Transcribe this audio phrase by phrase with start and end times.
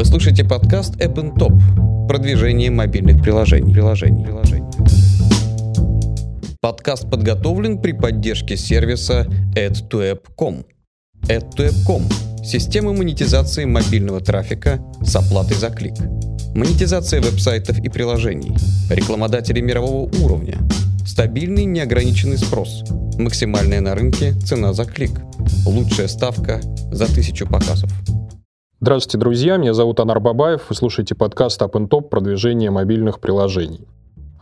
[0.00, 2.08] Вы слушаете подкаст App Top.
[2.08, 3.74] Продвижение мобильных приложений.
[3.74, 4.24] приложений.
[4.24, 4.66] приложений.
[6.62, 10.64] Подкаст подготовлен при поддержке сервиса add2app.com.
[11.28, 12.04] add2app.com–
[12.42, 15.98] система монетизации мобильного трафика с оплатой за клик.
[16.54, 18.56] Монетизация веб-сайтов и приложений.
[18.88, 20.56] Рекламодатели мирового уровня.
[21.04, 22.84] Стабильный неограниченный спрос.
[23.18, 25.20] Максимальная на рынке цена за клик.
[25.66, 27.90] Лучшая ставка за тысячу показов.
[28.82, 29.58] Здравствуйте, друзья.
[29.58, 30.62] Меня зовут Анар Бабаев.
[30.70, 33.86] Вы слушаете подкаст Up Top «Продвижение мобильных приложений».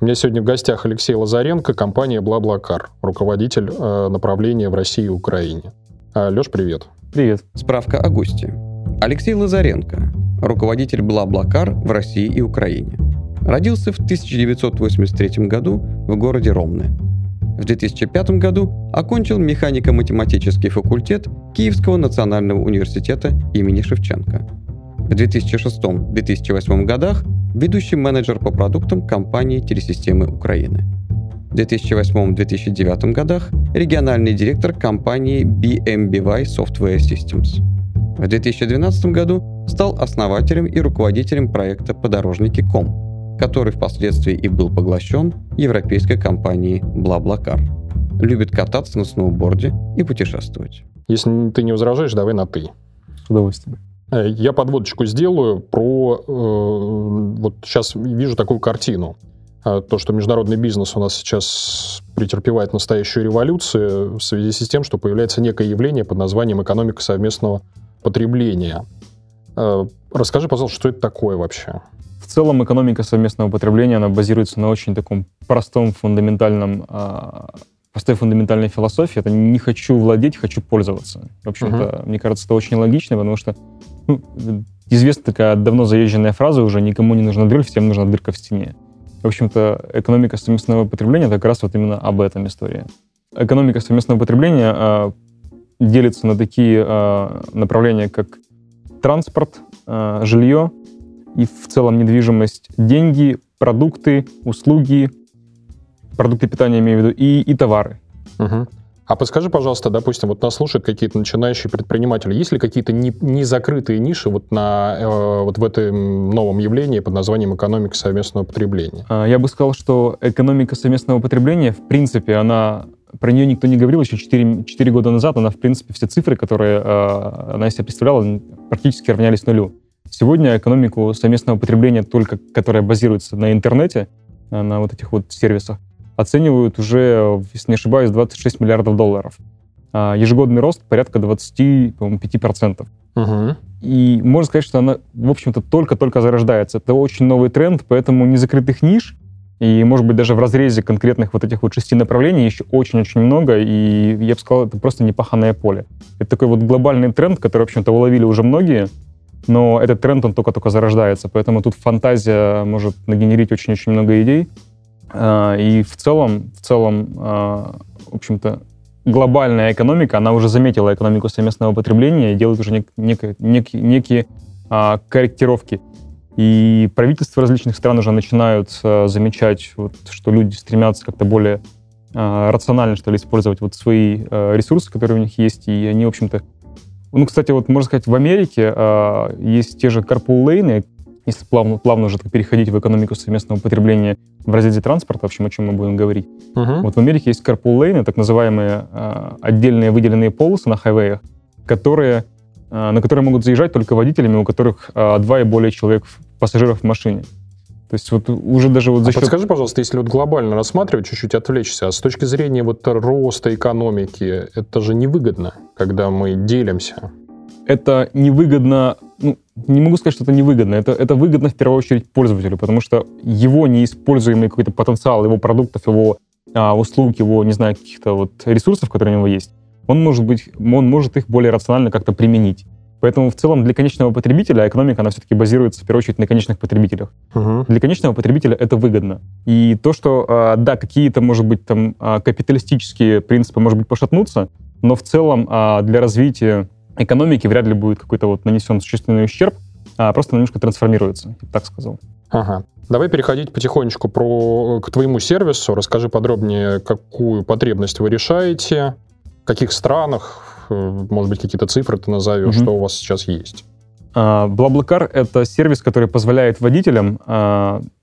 [0.00, 5.08] У меня сегодня в гостях Алексей Лазаренко, компания BlaBlaCar, руководитель э, направления в России и
[5.08, 5.72] Украине.
[6.14, 6.86] А, Леш, привет.
[7.12, 7.40] Привет.
[7.54, 8.54] Справка о госте.
[9.00, 12.96] Алексей Лазаренко, руководитель BlaBlaCar в России и Украине.
[13.40, 17.07] Родился в 1983 году в городе Ромны.
[17.58, 24.46] В 2005 году окончил механико-математический факультет Киевского национального университета имени Шевченко.
[24.98, 30.84] В 2006-2008 годах ведущий менеджер по продуктам компании Телесистемы Украины.
[31.50, 37.60] В 2008-2009 годах региональный директор компании BMBY Software Systems.
[38.18, 43.07] В 2012 году стал основателем и руководителем проекта «Подорожники.ком»,
[43.38, 47.60] который впоследствии и был поглощен европейской компанией BlaBlaCar.
[48.20, 50.82] Любит кататься на сноуборде и путешествовать.
[51.06, 52.70] Если ты не возражаешь, давай на «ты».
[53.26, 53.78] С удовольствием.
[54.10, 56.22] Э, я подводочку сделаю про...
[56.26, 59.16] Э, вот сейчас вижу такую картину.
[59.64, 64.84] Э, то, что международный бизнес у нас сейчас претерпевает настоящую революцию в связи с тем,
[64.84, 67.62] что появляется некое явление под названием экономика совместного
[68.02, 68.84] потребления.
[69.56, 71.80] Э, расскажи, пожалуйста, что это такое вообще?
[72.28, 77.48] В целом экономика совместного потребления, она базируется на очень таком простом, фундаментальном, а,
[77.90, 79.18] простой фундаментальной философии.
[79.18, 81.30] Это не хочу владеть, хочу пользоваться.
[81.42, 82.06] В общем-то, uh-huh.
[82.06, 83.56] мне кажется, это очень логично, потому что
[84.06, 84.20] ну,
[84.90, 88.76] известна такая давно заезженная фраза уже «никому не нужна дрель, всем нужна дырка в стене».
[89.22, 92.84] В общем-то, экономика совместного потребления— это как раз вот именно об этом история.
[93.34, 95.12] Экономика совместного потребления а,
[95.80, 98.26] делится на такие а, направления, как
[99.00, 100.72] транспорт, а, жилье
[101.36, 105.10] и в целом недвижимость, деньги, продукты, услуги,
[106.16, 108.00] продукты питания, имею в виду, и, и товары.
[108.38, 108.66] Угу.
[109.08, 112.34] А подскажи, пожалуйста, допустим, вот нас слушают какие-то начинающие предприниматели.
[112.34, 113.40] Есть ли какие-то не, не
[113.98, 119.06] ниши вот, на, э, вот в этом новом явлении под названием экономика совместного потребления?
[119.08, 122.84] А, я бы сказал, что экономика совместного потребления, в принципе, она
[123.18, 125.38] про нее никто не говорил еще 4, 4 года назад.
[125.38, 129.72] Она, в принципе, все цифры, которые э, она из себя представляла, практически равнялись нулю.
[130.10, 134.08] Сегодня экономику совместного потребления, только которая базируется на интернете,
[134.50, 135.78] э, на вот этих вот сервисах,
[136.16, 139.38] оценивают уже, если не ошибаюсь, 26 миллиардов долларов.
[139.92, 142.86] А ежегодный рост порядка 25%.
[143.14, 143.56] Угу.
[143.82, 146.78] И можно сказать, что она, в общем-то, только-только зарождается.
[146.78, 149.16] Это очень новый тренд, поэтому незакрытых ниш
[149.60, 153.58] и, может быть, даже в разрезе конкретных вот этих вот шести направлений еще очень-очень много,
[153.58, 155.84] и я бы сказал, это просто непаханное поле.
[156.18, 158.88] Это такой вот глобальный тренд, который, в общем-то, уловили уже многие,
[159.48, 164.48] но этот тренд, он только-только зарождается, поэтому тут фантазия может нагенерить очень-очень много идей.
[165.10, 167.76] А, и в целом, в целом, а,
[168.10, 168.60] в общем-то,
[169.04, 174.26] глобальная экономика, она уже заметила экономику совместного потребления и делает уже нек- нек- нек- некие
[174.68, 175.80] а, корректировки.
[176.36, 181.60] И правительства различных стран уже начинают замечать, вот, что люди стремятся как-то более
[182.14, 186.42] рационально, что ли, использовать вот свои ресурсы, которые у них есть, и они, в общем-то,
[187.12, 190.84] ну, кстати, вот можно сказать, в Америке э, есть те же carpool-лейны,
[191.26, 195.50] если плавно, плавно уже переходить в экономику совместного потребления в разрезе транспорта, в общем, о
[195.50, 196.26] чем мы будем говорить.
[196.54, 196.80] Uh-huh.
[196.80, 201.20] Вот в Америке есть carpool-лейны, так называемые э, отдельные выделенные полосы на хайвеях,
[201.66, 202.24] которые,
[202.70, 206.04] э, на которые могут заезжать только водителями, у которых э, два и более человек
[206.38, 207.24] пассажиров в машине.
[207.88, 209.20] То есть вот уже даже вот за а счет...
[209.20, 214.46] подскажи, пожалуйста, если вот глобально рассматривать, чуть-чуть отвлечься, а с точки зрения вот роста экономики,
[214.54, 217.12] это же невыгодно, когда мы делимся.
[217.66, 222.10] Это невыгодно, ну, не могу сказать, что это невыгодно, это, это выгодно в первую очередь
[222.10, 226.18] пользователю, потому что его неиспользуемый какой-то потенциал, его продуктов, его
[226.54, 229.50] а, услуг, его, не знаю, каких-то вот ресурсов, которые у него есть,
[229.86, 232.66] он может быть, он может их более рационально как-то применить.
[233.00, 236.58] Поэтому в целом для конечного потребителя экономика, она все-таки базируется в первую очередь на конечных
[236.58, 237.12] потребителях.
[237.34, 237.66] Угу.
[237.68, 239.20] Для конечного потребителя это выгодно.
[239.44, 244.48] И то, что, а, да, какие-то, может быть, там а, капиталистические принципы, может быть, пошатнутся,
[244.82, 249.54] но в целом а, для развития экономики вряд ли будет какой-то вот нанесен существенный ущерб,
[249.96, 252.00] а просто немножко трансформируется, я бы так сказал.
[252.30, 252.64] Ага.
[252.88, 255.74] Давай переходить потихонечку про, к твоему сервису.
[255.74, 258.94] Расскажи подробнее, какую потребность вы решаете,
[259.42, 262.62] в каких странах, Э, может быть, какие-то цифры ты назовешь, угу.
[262.62, 263.64] что у вас сейчас есть?
[264.14, 267.20] BlaBlaCar— это сервис, который позволяет водителям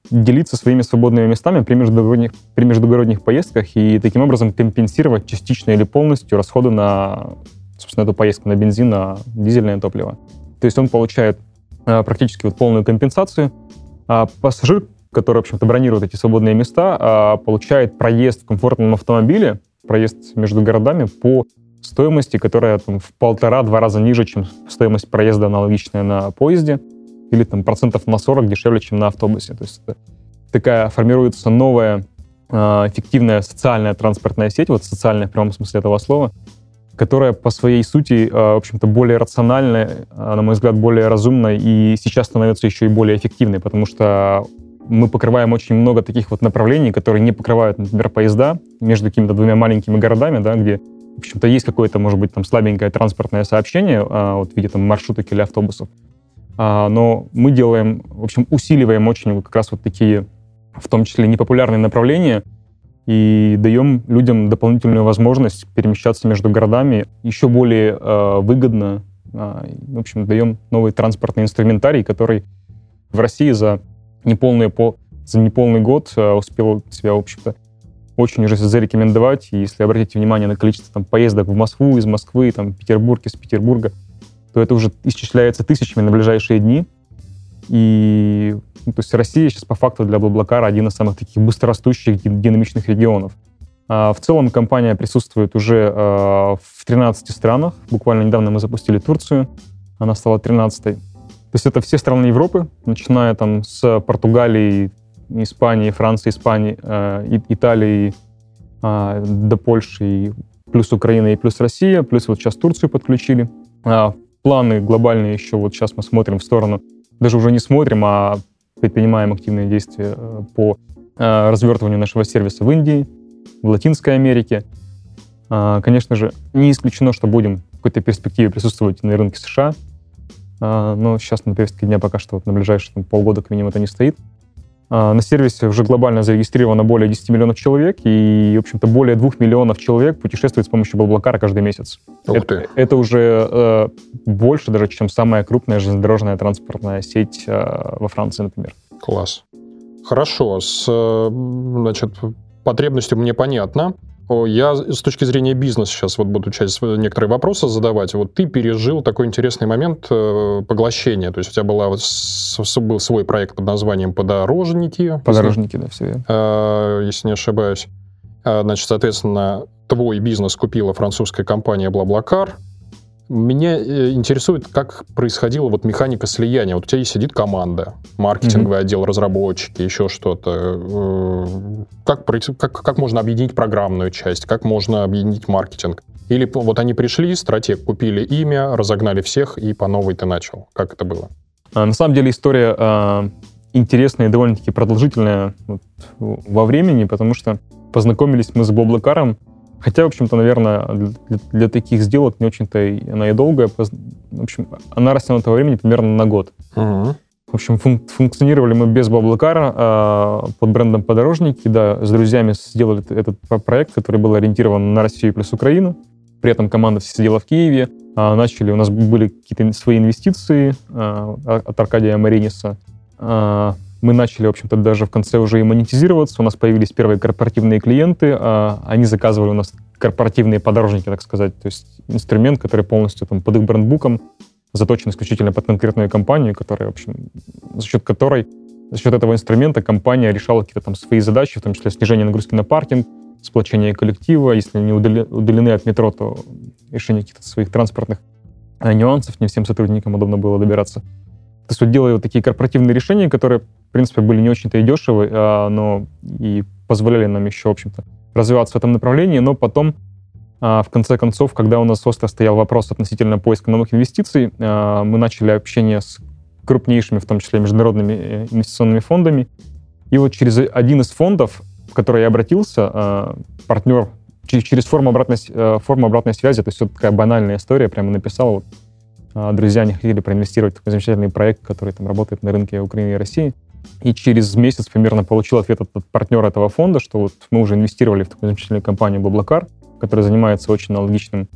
[0.09, 5.83] делиться своими свободными местами при междугородних, при междугородних поездках и таким образом компенсировать частично или
[5.83, 7.33] полностью расходы на,
[7.77, 10.17] собственно, эту поездку на бензин, на дизельное топливо.
[10.61, 11.39] То есть он получает
[11.83, 13.51] практически вот полную компенсацию,
[14.07, 20.35] а пассажир, который, в общем-то, бронирует эти свободные места, получает проезд в комфортном автомобиле, проезд
[20.35, 21.45] между городами по
[21.85, 26.79] стоимости, которая там, в полтора-два раза ниже, чем стоимость проезда аналогичная на поезде,
[27.31, 29.53] или там процентов на 40 дешевле, чем на автобусе.
[29.53, 29.97] То есть это
[30.51, 32.05] такая формируется новая
[32.49, 36.31] э, эффективная социальная транспортная сеть, вот социальная в прямом смысле этого слова,
[36.95, 41.95] которая по своей сути, э, в общем-то, более рациональная, на мой взгляд, более разумная и
[41.99, 44.45] сейчас становится еще и более эффективной, потому что
[44.87, 49.55] мы покрываем очень много таких вот направлений, которые не покрывают, например, поезда между какими-то двумя
[49.55, 50.79] маленькими городами, да, где
[51.15, 54.81] в общем-то, есть какое-то, может быть, там слабенькое транспортное сообщение а, вот в виде там
[54.81, 55.87] маршруток или автобусов.
[56.57, 60.25] А, но мы делаем, в общем, усиливаем очень как раз вот такие,
[60.75, 62.43] в том числе, непопулярные направления
[63.05, 69.03] и даем людям дополнительную возможность перемещаться между городами еще более э, выгодно.
[69.33, 72.43] Э, в общем, даем новый транспортный инструментарий, который
[73.11, 73.79] в России за
[74.23, 77.55] неполный, по, за неполный год э, успел себя, в общем-то,
[78.15, 79.49] очень уже зарекомендовать.
[79.51, 83.33] И если обратите внимание на количество там, поездок в Москву, из Москвы, там, Петербург, из
[83.33, 83.91] Петербурга,
[84.53, 86.85] то это уже исчисляется тысячами на ближайшие дни.
[87.67, 92.21] И ну, то есть Россия сейчас по факту для Блаблакара один из самых таких быстрорастущих,
[92.21, 93.33] динамичных регионов.
[93.87, 97.73] А в целом компания присутствует уже а, в 13 странах.
[97.89, 99.49] Буквально недавно мы запустили Турцию.
[99.99, 100.95] Она стала 13-й.
[100.95, 100.99] То
[101.53, 104.91] есть это все страны Европы, начиная там с Португалии,
[105.29, 108.13] Испании, Франции, Испании, э, Италии
[108.81, 110.33] э, до Польши,
[110.71, 113.49] плюс Украина и плюс Россия, плюс вот сейчас Турцию подключили.
[113.83, 116.81] А, планы глобальные еще вот сейчас мы смотрим в сторону,
[117.19, 118.37] даже уже не смотрим, а
[118.79, 120.77] предпринимаем активные действия э, по
[121.17, 123.07] э, развертыванию нашего сервиса в Индии,
[123.61, 124.63] в Латинской Америке.
[125.49, 129.73] А, конечно же, не исключено, что будем в какой-то перспективе присутствовать на рынке США,
[130.61, 133.69] а, но сейчас на повестке дня пока что вот на ближайшие там, полгода к минимум
[133.69, 134.17] это не стоит.
[134.89, 139.31] А, на сервисе уже глобально зарегистрировано более 10 миллионов человек, и, в общем-то, более 2
[139.39, 141.99] миллионов человек путешествует с помощью Блаблакара каждый месяц.
[142.27, 142.69] Ух это, ты.
[142.75, 143.87] это уже э,
[144.25, 148.73] больше даже, чем самая крупная железнодорожная транспортная сеть э, во Франции, например.
[148.99, 149.43] Класс.
[150.05, 150.59] Хорошо.
[150.59, 152.13] С, э, значит,
[152.63, 153.95] потребностью мне понятно.
[154.29, 158.13] Я с точки зрения бизнеса сейчас вот буду часть некоторые вопросы задавать.
[158.13, 161.31] Вот ты пережил такой интересный момент э, поглощения.
[161.31, 165.21] То есть у тебя была, был свой проект под названием «Подорожники».
[165.23, 166.25] «Подорожники», да, все верно.
[166.27, 167.87] Э, если не ошибаюсь.
[168.43, 172.55] Э, значит, соответственно, твой бизнес купила французская компания «Блаблакар».
[173.27, 176.75] Меня э, интересует, как происходила вот механика слияния.
[176.75, 178.81] Вот у тебя сидит команда, маркетинговый mm-hmm.
[178.81, 180.79] отдел, разработчики, еще что-то.
[180.79, 184.45] Э, как, как, как можно объединить программную часть?
[184.45, 186.03] Как можно объединить маркетинг?
[186.29, 190.67] Или вот они пришли, стратег, купили имя, разогнали всех, и по новой ты начал.
[190.73, 191.29] Как это было?
[191.73, 193.29] А, на самом деле история а,
[193.73, 195.81] интересная и довольно-таки продолжительная вот,
[196.19, 197.59] во времени, потому что
[197.91, 199.37] познакомились мы с Боблакаром
[199.79, 202.79] Хотя, в общем-то, наверное, для, для таких сделок не очень-то
[203.11, 203.67] она и долгая.
[203.67, 206.53] В общем, она растянута во времени примерно на год.
[206.75, 207.15] Угу.
[207.47, 211.67] В общем, функ- функционировали мы без Баблакара э, под брендом «Подорожники».
[211.67, 215.95] Да, с друзьями сделали этот проект, который был ориентирован на Россию плюс Украину.
[216.41, 217.89] При этом команда сидела в Киеве.
[218.15, 222.77] А начали, у нас были какие-то свои инвестиции э, от Аркадия Мариниса.
[223.19, 223.73] Э,
[224.05, 226.41] мы начали, в общем-то, даже в конце уже и монетизироваться.
[226.41, 228.37] У нас появились первые корпоративные клиенты.
[228.39, 231.59] А они заказывали у нас корпоративные подорожники, так сказать.
[231.59, 234.21] То есть инструмент, который полностью там, под их брендбуком
[234.73, 237.15] заточен исключительно под конкретную компанию, которая, в общем,
[237.73, 238.47] за счет которой,
[238.91, 242.53] за счет этого инструмента компания решала какие-то там свои задачи, в том числе снижение нагрузки
[242.53, 243.07] на паркинг,
[243.41, 244.51] сплочение коллектива.
[244.51, 246.37] Если они удалены от метро, то
[246.91, 248.21] решение каких-то своих транспортных
[248.81, 249.39] э, нюансов.
[249.39, 251.01] Не всем сотрудникам удобно было добираться.
[251.67, 253.61] То есть вот делая вот такие корпоративные решения, которые
[253.95, 256.05] принципе, были не очень-то и дешевы, а, но
[256.37, 258.03] и позволяли нам еще, в общем-то,
[258.33, 259.95] развиваться в этом направлении, но потом,
[260.59, 265.05] а, в конце концов, когда у нас остро стоял вопрос относительно поиска новых инвестиций, а,
[265.05, 266.17] мы начали общение с
[266.65, 269.47] крупнейшими, в том числе международными э, инвестиционными фондами.
[270.09, 274.09] И вот через один из фондов, в который я обратился, партнер
[274.45, 278.55] через форму обратной, э, форму обратной связи, то есть вот такая банальная история, прямо написал,
[278.55, 278.65] вот,
[279.35, 283.15] друзья не хотели проинвестировать в такой замечательный проект, который там работает на рынке Украины и
[283.15, 283.53] России.
[284.01, 287.75] И через месяц примерно получил ответ от, от партнера этого фонда, что вот мы уже
[287.75, 289.67] инвестировали в такую замечательную компанию Баблакар,
[289.99, 291.47] которая занимается очень аналогичным,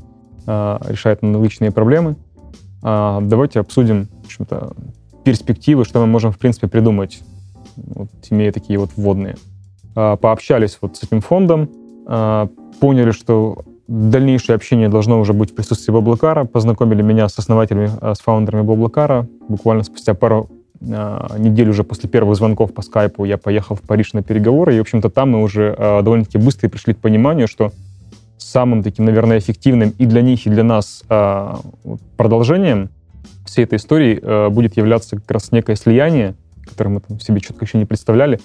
[0.46, 2.18] э, решает аналогичные проблемы.
[2.84, 4.74] Э, давайте обсудим общем-то,
[5.24, 7.22] перспективы, что мы можем, в принципе, придумать,
[7.76, 9.36] вот, имея такие вот вводные.
[9.96, 11.70] А, пообщались вот с этим фондом,
[12.08, 12.48] а,
[12.80, 18.14] поняли, что дальнейшее общение должно уже быть в присутствии Баблокара, познакомили меня с основателями, а,
[18.14, 19.28] с фаундерами Баблокара.
[19.48, 20.50] Буквально спустя пару
[20.82, 24.82] недель уже после первых звонков по скайпу я поехал в Париж на переговоры, и, в
[24.82, 27.74] общем-то, там мы уже довольно-таки быстро пришли к пониманию, что
[28.38, 31.04] самым таким, наверное, эффективным и для них, и для нас
[32.16, 32.92] продолжением
[33.46, 37.78] всей этой истории будет являться как раз некое слияние, которое мы там себе четко еще
[37.78, 38.40] не представляли,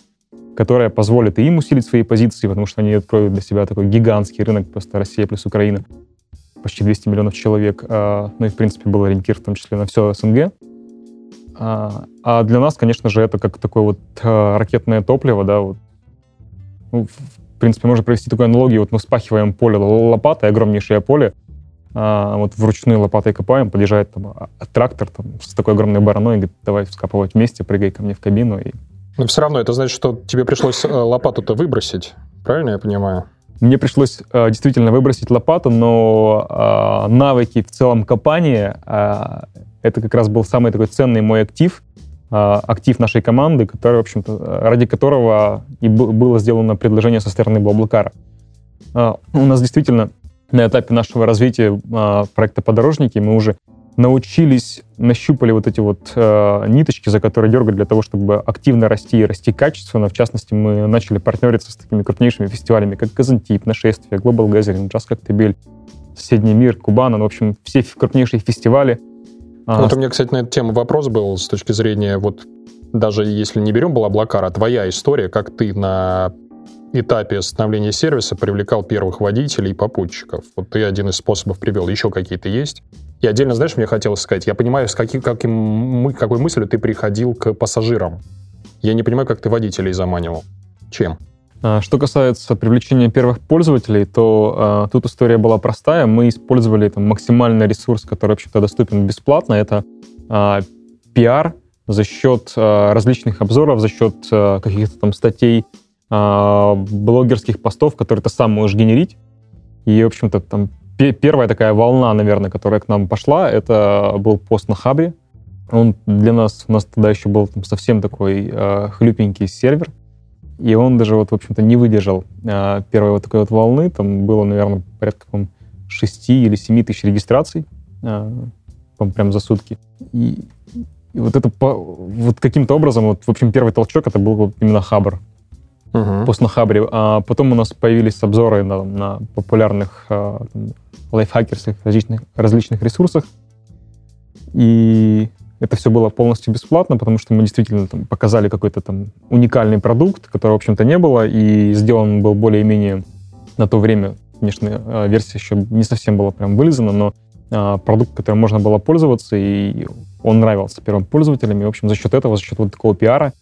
[0.56, 4.44] которая позволит и им усилить свои позиции, потому что они откроют для себя такой гигантский
[4.44, 5.84] рынок, просто Россия плюс Украина,
[6.62, 9.86] почти 200 миллионов человек, а, ну и, в принципе, был ориентир в том числе на
[9.86, 10.52] все СНГ.
[11.56, 15.76] А, а для нас, конечно же, это как такое вот а, ракетное топливо, да, вот.
[16.90, 21.32] Ну, в принципе, можно провести такую аналогию, вот мы спахиваем поле лопатой, огромнейшее поле,
[21.94, 24.34] вот вручную лопатой копаем, подъезжает там
[24.72, 28.20] трактор там, с такой огромной бараной и говорит, давай вскапывать вместе, прыгай ко мне в
[28.20, 28.72] кабину, и
[29.16, 32.14] но все равно это значит, что тебе пришлось э, лопату-то выбросить.
[32.44, 33.24] Правильно я понимаю?
[33.60, 40.14] Мне пришлось э, действительно выбросить лопату, но э, навыки в целом копания э, это как
[40.14, 41.82] раз был самый такой ценный мой актив,
[42.30, 47.60] э, актив нашей команды, который, в общем-то, ради которого и было сделано предложение со стороны
[47.60, 48.12] Блаблакара.
[48.94, 50.10] Э, у нас действительно
[50.50, 53.56] на этапе нашего развития э, проекта «Подорожники» мы уже
[53.96, 59.18] научились, нащупали вот эти вот э, ниточки, за которые дергать для того, чтобы активно расти
[59.18, 60.08] и расти качественно.
[60.08, 65.04] В частности, мы начали партнериться с такими крупнейшими фестивалями, как Казантип, Нашествие, Global Gathering, Jazz
[65.08, 65.56] Коктебель,
[66.16, 69.00] Соседний мир, Кубана, ну, в общем, все крупнейшие фестивали.
[69.66, 72.46] А, вот у меня, кстати, на эту тему вопрос был с точки зрения, вот
[72.92, 76.32] даже если не берем Блаблакар, а твоя история, как ты на
[76.92, 80.44] этапе становления сервиса привлекал первых водителей и попутчиков.
[80.54, 81.88] Вот ты один из способов привел.
[81.88, 82.84] Еще какие-то есть?
[83.20, 87.34] И отдельно, знаешь, мне хотелось сказать, я понимаю, с каким, каким, какой мыслью ты приходил
[87.34, 88.20] к пассажирам.
[88.82, 90.44] Я не понимаю, как ты водителей заманивал.
[90.90, 91.18] Чем?
[91.62, 96.04] А, что касается привлечения первых пользователей, то э, тут история была простая.
[96.04, 99.54] Мы использовали там, максимальный ресурс, который вообще-то доступен бесплатно.
[99.54, 99.84] Это
[100.28, 100.60] э,
[101.14, 101.54] пиар
[101.86, 105.64] за счет э, различных обзоров, за счет э, каких-то там статей,
[106.10, 109.16] э, блогерских постов, которые ты сам можешь генерить.
[109.86, 114.68] И, в общем-то, там первая такая волна, наверное, которая к нам пошла, это был пост
[114.68, 115.14] на Хабре.
[115.70, 119.88] Он для нас, у нас тогда еще был там, совсем такой э, хлюпенький сервер,
[120.58, 123.90] и он даже вот, в общем-то, не выдержал э, первой вот такой вот волны.
[123.90, 125.46] Там было, наверное, порядка по
[125.88, 127.64] 6 или 7 тысяч регистраций
[128.02, 128.30] э,
[129.14, 129.78] прям за сутки.
[130.12, 130.44] И,
[131.12, 134.80] и вот это по, вот каким-то образом, вот, в общем, первый толчок это был именно
[134.80, 135.18] Хабр
[135.94, 136.26] uh-huh.
[136.26, 136.86] пост на Хабре.
[136.90, 140.44] А потом у нас появились обзоры на, на популярных а,
[141.12, 143.24] лайфхакерских различных, различных ресурсах.
[144.52, 149.78] И это все было полностью бесплатно, потому что мы действительно там, показали какой-то там уникальный
[149.78, 153.04] продукт, которого, в общем-то, не было, и сделан был более-менее
[153.56, 157.14] на то время, конечно, а, версия еще не совсем была прям вылезана, но
[157.50, 159.86] а, продукт, которым можно было пользоваться, и
[160.22, 163.32] он нравился первым пользователям, и, в общем, за счет этого, за счет вот такого пиара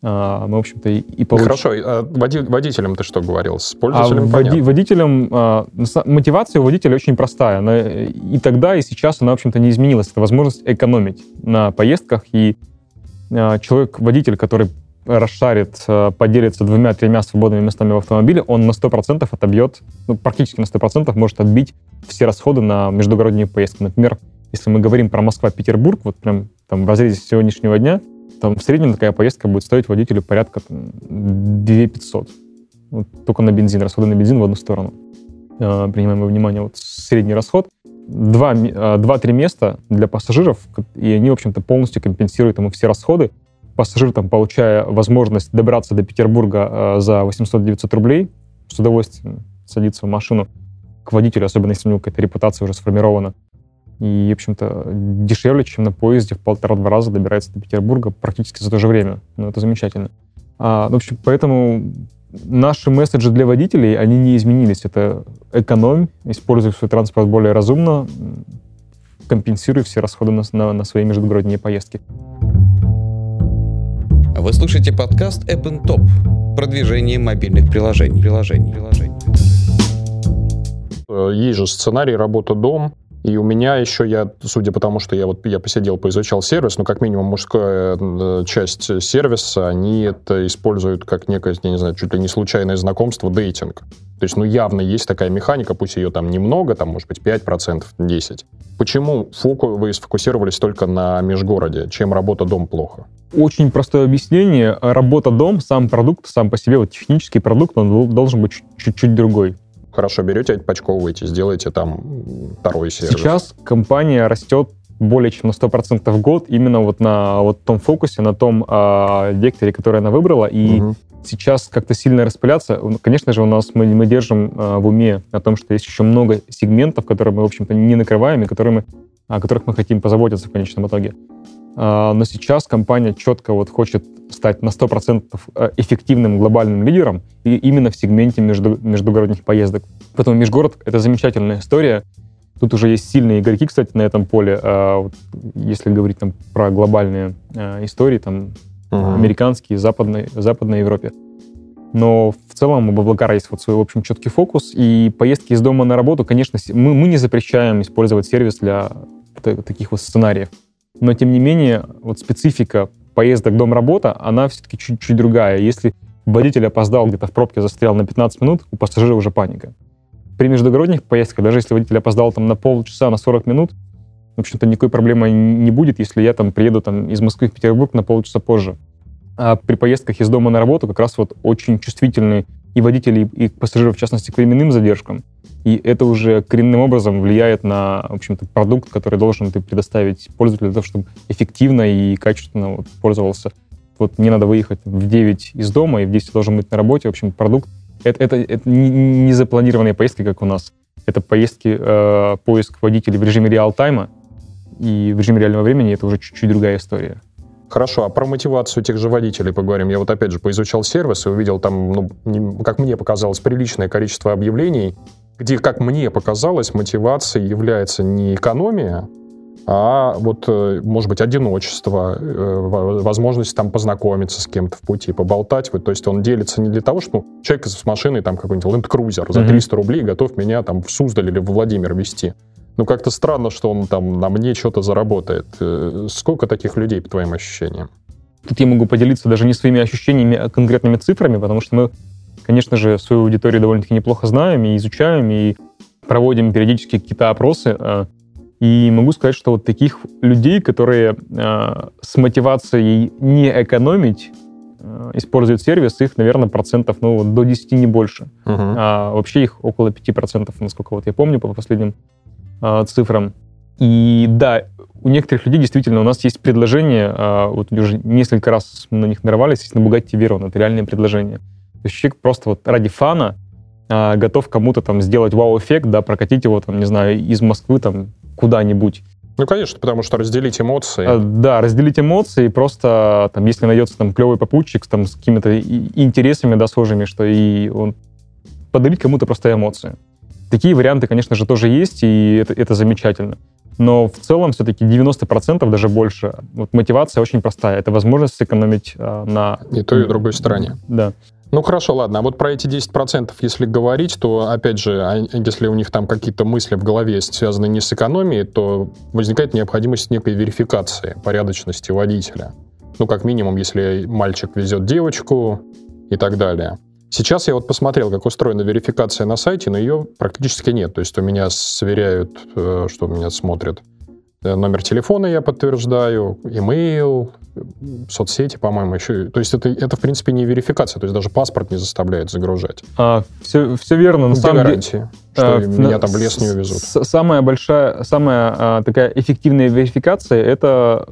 [0.00, 1.48] мы, в общем-то, и получили...
[1.48, 2.38] Хорошо, а води...
[2.38, 3.58] водителям ты что говорил?
[3.58, 4.60] С пользователем а води...
[4.60, 5.28] Водителям...
[5.32, 5.66] А,
[6.04, 7.58] мотивация у водителя очень простая.
[7.58, 10.08] Она и тогда, и сейчас она, в общем-то, не изменилась.
[10.08, 12.22] Это возможность экономить на поездках.
[12.32, 12.56] И
[13.32, 14.70] а, человек, водитель, который
[15.04, 20.66] расшарит, а, поделится двумя-тремя свободными местами в автомобиле, он на 100% отобьет, ну, практически на
[20.66, 21.74] 100% может отбить
[22.06, 23.82] все расходы на междугородние поездки.
[23.82, 24.18] Например,
[24.52, 28.00] если мы говорим про Москва-Петербург, вот прям там в разрезе сегодняшнего дня,
[28.40, 32.30] там в среднем такая поездка будет стоить водителю порядка там, 2 500.
[32.90, 34.94] Вот, только на бензин, расходы на бензин в одну сторону.
[35.60, 37.68] Э, принимаем во внимание вот средний расход.
[37.84, 40.58] Два, э, два-три места для пассажиров,
[40.94, 43.30] и они, в общем-то, полностью компенсируют ему все расходы.
[43.76, 48.30] Пассажир, там, получая возможность добраться до Петербурга э, за 800-900 рублей,
[48.68, 50.48] с удовольствием садится в машину
[51.04, 53.34] к водителю, особенно если у него какая-то репутация уже сформирована,
[54.00, 58.70] и, в общем-то, дешевле, чем на поезде в полтора-два раза добирается до Петербурга практически за
[58.70, 59.20] то же время.
[59.36, 60.10] Ну, это замечательно.
[60.58, 61.92] А, в общем, поэтому
[62.44, 64.84] наши месседжи для водителей, они не изменились.
[64.84, 68.06] Это экономь, используй свой транспорт более разумно,
[69.28, 72.00] компенсируй все расходы на, на, на свои междугородние поездки.
[74.36, 76.06] Вы слушаете подкаст App Top.
[76.56, 78.20] Продвижение мобильных приложений.
[78.22, 78.72] приложений.
[78.72, 79.14] приложений.
[81.34, 82.92] Есть же сценарий «Работа-дом»,
[83.24, 86.78] И у меня еще, я, судя по тому, что я вот я посидел, поизучал сервис,
[86.78, 91.94] ну, как минимум, мужская э, часть сервиса, они это используют как некое, я не знаю,
[91.94, 93.82] чуть ли не случайное знакомство, дейтинг.
[94.18, 97.84] То есть, ну, явно есть такая механика, пусть ее там немного, там, может быть, 5%,
[97.98, 98.40] 10%.
[98.76, 101.88] Почему фоку вы сфокусировались только на межгороде?
[101.90, 103.06] Чем работа-дом плохо?
[103.36, 104.76] Очень простое объяснение.
[104.80, 109.56] Работа-дом, сам продукт, сам по себе, вот технический продукт, он должен быть чуть-чуть другой.
[109.98, 113.16] Хорошо, берете, отпочковываете, сделаете там второй сервис.
[113.16, 114.68] Сейчас компания растет
[115.00, 119.32] более чем на 100% в год именно вот на вот том фокусе, на том э,
[119.32, 120.46] векторе, который она выбрала.
[120.46, 120.94] И угу.
[121.24, 125.40] сейчас как-то сильно распыляться, конечно же, у нас мы, мы держим э, в уме о
[125.40, 128.84] том, что есть еще много сегментов, которые мы, в общем-то, не накрываем и которые мы,
[129.26, 131.14] о которых мы хотим позаботиться в конечном итоге.
[131.78, 135.22] Э, но сейчас компания четко вот хочет стать на 100%
[135.54, 139.84] э, эффективным глобальным лидером и именно в сегменте между, междугородних поездок.
[140.16, 142.02] Поэтому межгород— это замечательная история,
[142.60, 144.58] Тут уже есть сильные игроки, кстати, на этом поле.
[144.60, 145.14] А, вот,
[145.54, 148.50] если говорить там про глобальные а, истории, там
[148.90, 149.14] uh-huh.
[149.14, 151.12] американские, западной, западной Европе.
[151.92, 154.72] Но в целом у Баблакара есть вот свой, в общем, четкий фокус.
[154.74, 158.90] И поездки из дома на работу, конечно, мы, мы не запрещаем использовать сервис для
[159.40, 160.48] таких вот сценариев.
[161.00, 165.58] Но, тем не менее, вот специфика поездок дом-работа, она все-таки чуть-чуть другая.
[165.58, 165.94] Если
[166.26, 169.74] водитель опоздал где-то в пробке, застрял на 15 минут, у пассажира уже паника
[170.38, 173.72] при междугородних поездках, даже если водитель опоздал там на полчаса, на 40 минут,
[174.36, 177.92] в общем-то, никакой проблемы не будет, если я там приеду там из Москвы в Петербург
[177.92, 178.76] на полчаса позже.
[179.36, 183.48] А при поездках из дома на работу как раз вот очень чувствительны и водители, и
[183.48, 185.24] пассажиры, в частности, к временным задержкам.
[185.68, 190.70] И это уже коренным образом влияет на, в общем-то, продукт, который должен ты предоставить пользователю
[190.70, 193.52] для того, чтобы эффективно и качественно вот, пользовался.
[193.98, 197.08] Вот не надо выехать в 9 из дома, и в 10 должен быть на работе.
[197.08, 197.68] В общем, продукт
[198.02, 200.72] это, это, это не запланированные поездки, как у нас.
[201.04, 204.08] Это поездки, э, поиск водителей в режиме реал-тайма,
[204.80, 207.20] и в режиме реального времени это уже чуть-чуть другая история.
[207.68, 209.90] Хорошо, а про мотивацию тех же водителей поговорим.
[209.90, 214.32] Я вот опять же поизучал сервис и увидел там, ну, как мне показалось, приличное количество
[214.32, 214.96] объявлений,
[215.38, 219.08] где, как мне показалось, мотивацией является не экономия,
[219.70, 225.70] а вот, э, может быть, одиночество, э, возможность там познакомиться с кем-то в пути, поболтать.
[225.72, 228.72] Вот, то есть он делится не для того, что ну, человек с машиной, там какой-нибудь
[228.72, 232.32] Land Cruiser за 300 рублей готов меня там в Суздаль или в Владимир везти.
[232.78, 235.46] Ну, как-то странно, что он там на мне что-то заработает.
[235.60, 237.90] Э, сколько таких людей, по твоим ощущениям?
[238.48, 241.90] Тут я могу поделиться даже не своими ощущениями, а конкретными цифрами, потому что мы,
[242.48, 245.54] конечно же, свою аудиторию довольно-таки неплохо знаем и изучаем, и
[246.06, 247.76] проводим периодически какие-то опросы.
[248.58, 254.32] И могу сказать, что вот таких людей, которые э, с мотивацией не экономить,
[254.80, 258.24] э, используют сервис, их, наверное, процентов ну, до 10 не больше.
[258.46, 258.74] Uh-huh.
[258.76, 261.94] А вообще их около 5%, насколько вот я помню по последним
[262.60, 263.32] э, цифрам.
[263.78, 264.64] И да,
[265.02, 269.22] у некоторых людей действительно у нас есть предложение, э, вот уже несколько раз на них
[269.22, 271.38] нарывались, есть на Bugatti Veyron, это реальное предложение.
[271.82, 273.36] То есть человек просто вот ради фана
[273.88, 278.12] э, готов кому-то там сделать вау-эффект, да, прокатить его там, не знаю, из Москвы там
[278.36, 279.02] куда-нибудь.
[279.38, 281.06] Ну, конечно, потому что разделить эмоции.
[281.06, 286.56] А, да, разделить эмоции, просто там, если найдется там клевый попутчик там, с какими-то интересами,
[286.56, 287.94] да, схожими, что и он
[288.72, 289.96] подарить кому-то просто эмоции.
[290.50, 293.38] Такие варианты, конечно же, тоже есть, и это, это замечательно.
[293.78, 297.78] Но в целом все-таки 90%, даже больше, вот мотивация очень простая.
[297.78, 299.60] Это возможность сэкономить э, на...
[299.70, 300.76] И той, и другой стороне.
[300.88, 301.12] Да.
[301.50, 302.18] Ну хорошо, ладно.
[302.18, 306.06] А вот про эти 10%, если говорить, то, опять же, а, если у них там
[306.06, 311.90] какие-то мысли в голове есть, связанные не с экономией, то возникает необходимость некой верификации порядочности
[311.90, 312.52] водителя.
[312.98, 315.62] Ну, как минимум, если мальчик везет девочку
[316.10, 316.78] и так далее.
[317.10, 320.94] Сейчас я вот посмотрел, как устроена верификация на сайте, но ее практически нет.
[320.94, 323.80] То есть у меня сверяют, э, что у меня смотрят.
[324.42, 327.32] Э, номер телефона я подтверждаю, имейл,
[328.08, 329.26] соцсети, по-моему, еще.
[329.30, 332.82] То есть это, это, в принципе, не верификация, то есть даже паспорт не заставляет загружать.
[332.96, 334.28] А, все, все верно.
[334.28, 336.78] На Где самом гарантии, деле, что а, меня там в лес не увезут?
[337.06, 341.06] Самая большая, самая а, такая эффективная верификация— это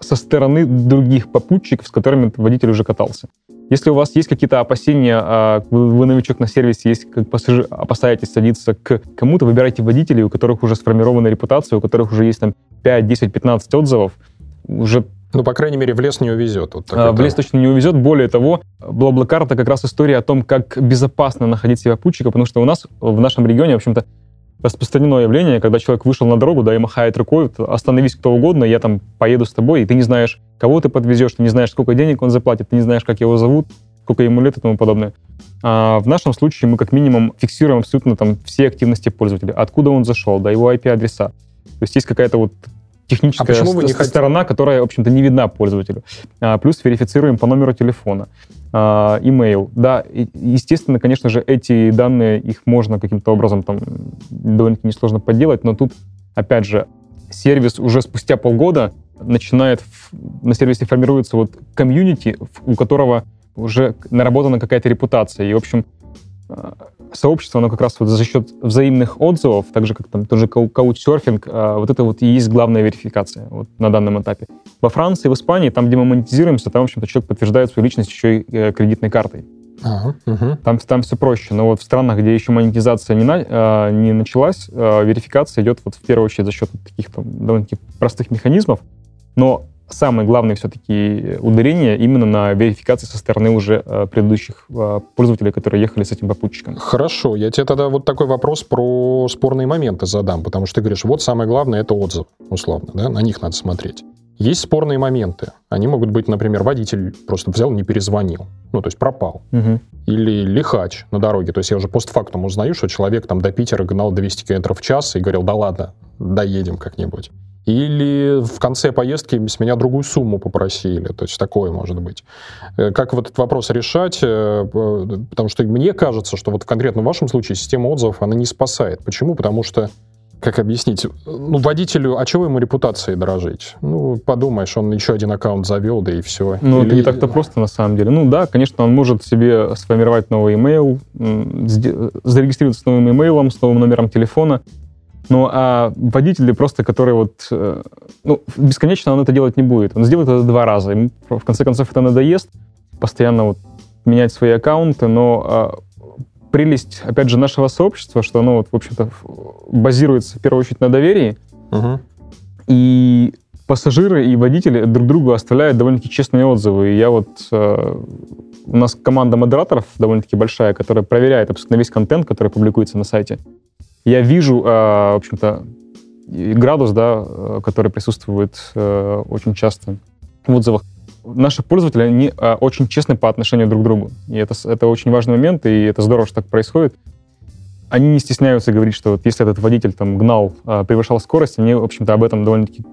[0.00, 3.28] со стороны других попутчиков, с которыми водитель уже катался.
[3.68, 8.32] Если у вас есть какие-то опасения, а, вы, новичок на сервисе, есть как пассажир, опасаетесь
[8.32, 12.54] садиться к кому-то, выбирайте водителей, у которых уже сформирована репутация, у которых уже есть там
[12.82, 14.12] 5, 10, 15 отзывов,
[14.68, 15.04] уже
[15.36, 16.74] ну, по крайней мере, в лес не увезет.
[16.74, 17.94] Вот а, в лес точно не увезет.
[17.96, 22.46] Более того, Блаблакар— это как раз история о том, как безопасно находить себе попутчика, потому
[22.46, 24.04] что у нас в нашем регионе, в общем-то,
[24.62, 28.78] распространенное явление, когда человек вышел на дорогу, да, и махает рукой, остановись кто угодно, я
[28.78, 31.94] там поеду с тобой, и ты не знаешь, кого ты подвезешь, ты не знаешь, сколько
[31.94, 33.66] денег он заплатит, ты не знаешь, как его зовут.
[34.02, 35.12] сколько ему лет и тому подобное.
[35.64, 40.04] А в нашем случае мы как минимум фиксируем абсолютно там все активности пользователя, откуда он
[40.04, 41.28] зашел, да, его IP-адреса.
[41.28, 42.52] То есть есть какая-то вот
[43.06, 44.48] техническая а вы не сторона, хотите?
[44.48, 46.02] которая, в общем-то, не видна пользователю.
[46.40, 48.28] А, плюс верифицируем по номеру телефона,
[48.72, 49.70] а, email.
[49.74, 53.78] Да, и, естественно, конечно же, эти данные, их можно каким-то образом там
[54.30, 55.92] довольно-таки несложно подделать, но тут,
[56.34, 56.86] опять же,
[57.30, 59.82] сервис уже спустя полгода начинает,
[60.42, 65.48] на сервисе формируется вот комьюнити, у которого уже наработана какая-то репутация.
[65.48, 65.84] И, в общем,
[66.48, 66.74] а,
[67.12, 71.48] сообщество, оно как раз вот за счет взаимных отзывов, так же, как там тоже каучсерфинг,
[71.50, 74.46] а, вот это вот и есть главная верификация вот на данном этапе.
[74.80, 78.10] Во Франции, в Испании, там, где мы монетизируемся, там, в общем-то, человек подтверждает свою личность
[78.10, 79.44] еще и э, кредитной картой.
[79.82, 80.56] Ага, угу.
[80.64, 81.52] там, там все проще.
[81.52, 85.96] Но вот в странах, где еще монетизация не, на, а, не началась, верификация идет вот
[85.96, 88.80] в первую очередь за счет таких там довольно-таки простых механизмов.
[89.36, 95.52] Но самое главное все-таки ударение именно на верификации со стороны уже э, предыдущих э, пользователей,
[95.52, 96.76] которые ехали с этим попутчиком.
[96.76, 101.04] Хорошо, я тебе тогда вот такой вопрос про спорные моменты задам, потому что ты говоришь,
[101.04, 104.04] вот самое главное это отзыв, условно, да, на них надо смотреть.
[104.38, 105.52] Есть спорные моменты.
[105.70, 108.46] Они могут быть, например, водитель просто взял, не перезвонил.
[108.72, 109.42] Ну, то есть пропал.
[109.52, 109.80] Угу.
[110.06, 111.52] Или лихач на дороге.
[111.52, 114.82] То есть я уже постфактум узнаю, что человек там до Питера гнал 200 км в
[114.82, 117.30] час и говорил, да ладно, доедем как-нибудь.
[117.66, 121.08] Или в конце поездки с меня другую сумму попросили.
[121.08, 122.24] То есть такое может быть.
[122.76, 124.20] Э, как вот этот вопрос решать?
[124.22, 124.64] Э,
[125.30, 129.04] потому что мне кажется, что вот конкретно в вашем случае система отзывов, она не спасает.
[129.04, 129.34] Почему?
[129.34, 129.90] Потому что
[130.40, 131.06] как объяснить?
[131.24, 133.74] Ну, водителю, а чего ему репутацией дорожить?
[133.80, 136.58] Ну, подумаешь, он еще один аккаунт завел, да и все.
[136.60, 136.86] Ну, Или...
[136.86, 138.10] это не так-то просто, на самом деле.
[138.10, 143.80] Ну, да, конечно, он может себе сформировать новый имейл, зарегистрироваться с новым имейлом, с новым
[143.80, 144.60] номером телефона,
[145.28, 147.48] ну, а водители просто, которые вот...
[147.50, 147.82] Э,
[148.22, 149.96] ну, бесконечно он это делать не будет.
[149.96, 150.92] Он сделает это два раза.
[150.92, 152.48] Ему, в конце концов, это надоест.
[153.00, 153.58] Постоянно вот
[154.04, 155.78] менять свои аккаунты, но а,
[156.52, 159.10] прелесть, опять же, нашего сообщества, что оно, вот, в общем-то,
[159.70, 161.36] базируется в первую очередь на доверии.
[161.72, 162.00] Угу.
[162.68, 163.34] И
[163.66, 166.92] пассажиры и водители друг другу оставляют довольно-таки честные отзывы.
[166.92, 167.28] И я вот...
[167.50, 167.96] Э,
[168.68, 173.38] у нас команда модераторов довольно-таки большая, которая проверяет абсолютно весь контент, который публикуется на сайте
[174.06, 175.64] я вижу, э, в общем-то,
[176.28, 179.96] градус, да, э, который присутствует э, очень часто
[180.46, 180.82] в отзывах.
[181.24, 184.12] Наши пользователи, они очень честны по отношению друг к другу.
[184.28, 186.94] И это, это очень важный момент, и это здорово, что так происходит.
[187.90, 190.52] Они не стесняются говорить, что вот если этот водитель там гнал,
[190.86, 192.84] превышал скорость, они, в общем-то, об этом довольно-таки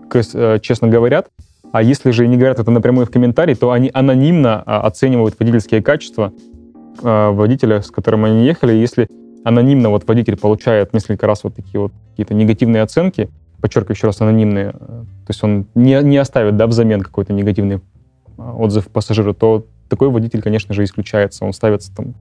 [0.62, 1.28] честно говорят.
[1.72, 6.34] А если же не говорят это напрямую в комментарии, то они анонимно оценивают водительские качества
[7.04, 8.74] водителя, с которым они ехали.
[8.74, 9.08] Если
[9.44, 13.30] анонимно вот водитель получает несколько раз вот такие вот какие-то негативные оценки,
[13.62, 17.82] подчеркиваю еще раз, анонимные, э, то есть он не, не оставит, да, взамен какой-то негативный
[18.38, 22.14] а, отзыв пассажира, то такой водитель, конечно же, исключается, он ставится там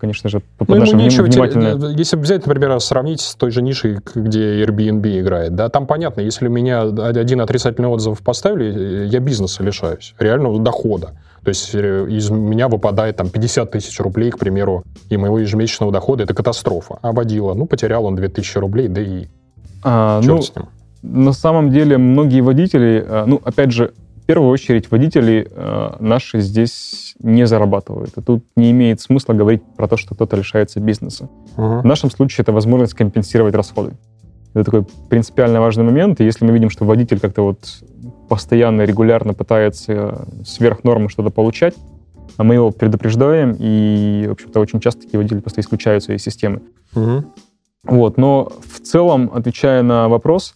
[0.00, 1.86] конечно же, под ну, нашим нечего внимательно...
[1.86, 6.20] Э, если взять, например, сравнить с той же нишей, где Airbnb играет, да, там понятно,
[6.20, 11.12] если меня один отрицательный отзыв поставили, я бизнеса лишаюсь, реального дохода.
[11.42, 15.92] То есть э, из меня выпадает там 50 тысяч рублей, к примеру, и моего ежемесячного
[15.92, 16.24] дохода.
[16.24, 16.98] Это катастрофа.
[17.02, 19.26] А водила, ну, потерял он 2000 рублей, да и
[19.82, 20.66] а, черт ну, с ним.
[21.02, 23.92] На самом деле многие водители, э, ну, опять же,
[24.30, 28.16] первую очередь водители э, наши здесь не зарабатывают.
[28.16, 31.28] И тут не имеет смысла говорить про то, что кто-то лишается бизнеса.
[31.56, 31.80] Угу.
[31.80, 33.94] В нашем случае это возможность компенсировать расходы.
[34.54, 36.20] Это такой принципиально важный момент.
[36.20, 37.58] И если мы видим, что водитель как-то вот
[38.28, 41.74] постоянно, регулярно пытается сверх нормы что-то получать,
[42.36, 46.62] а мы его предупреждаем, и, в общем-то, очень часто такие водители просто исключаются из системы.
[46.94, 47.24] Угу.
[47.82, 50.54] Вот, но в целом, отвечая на вопрос,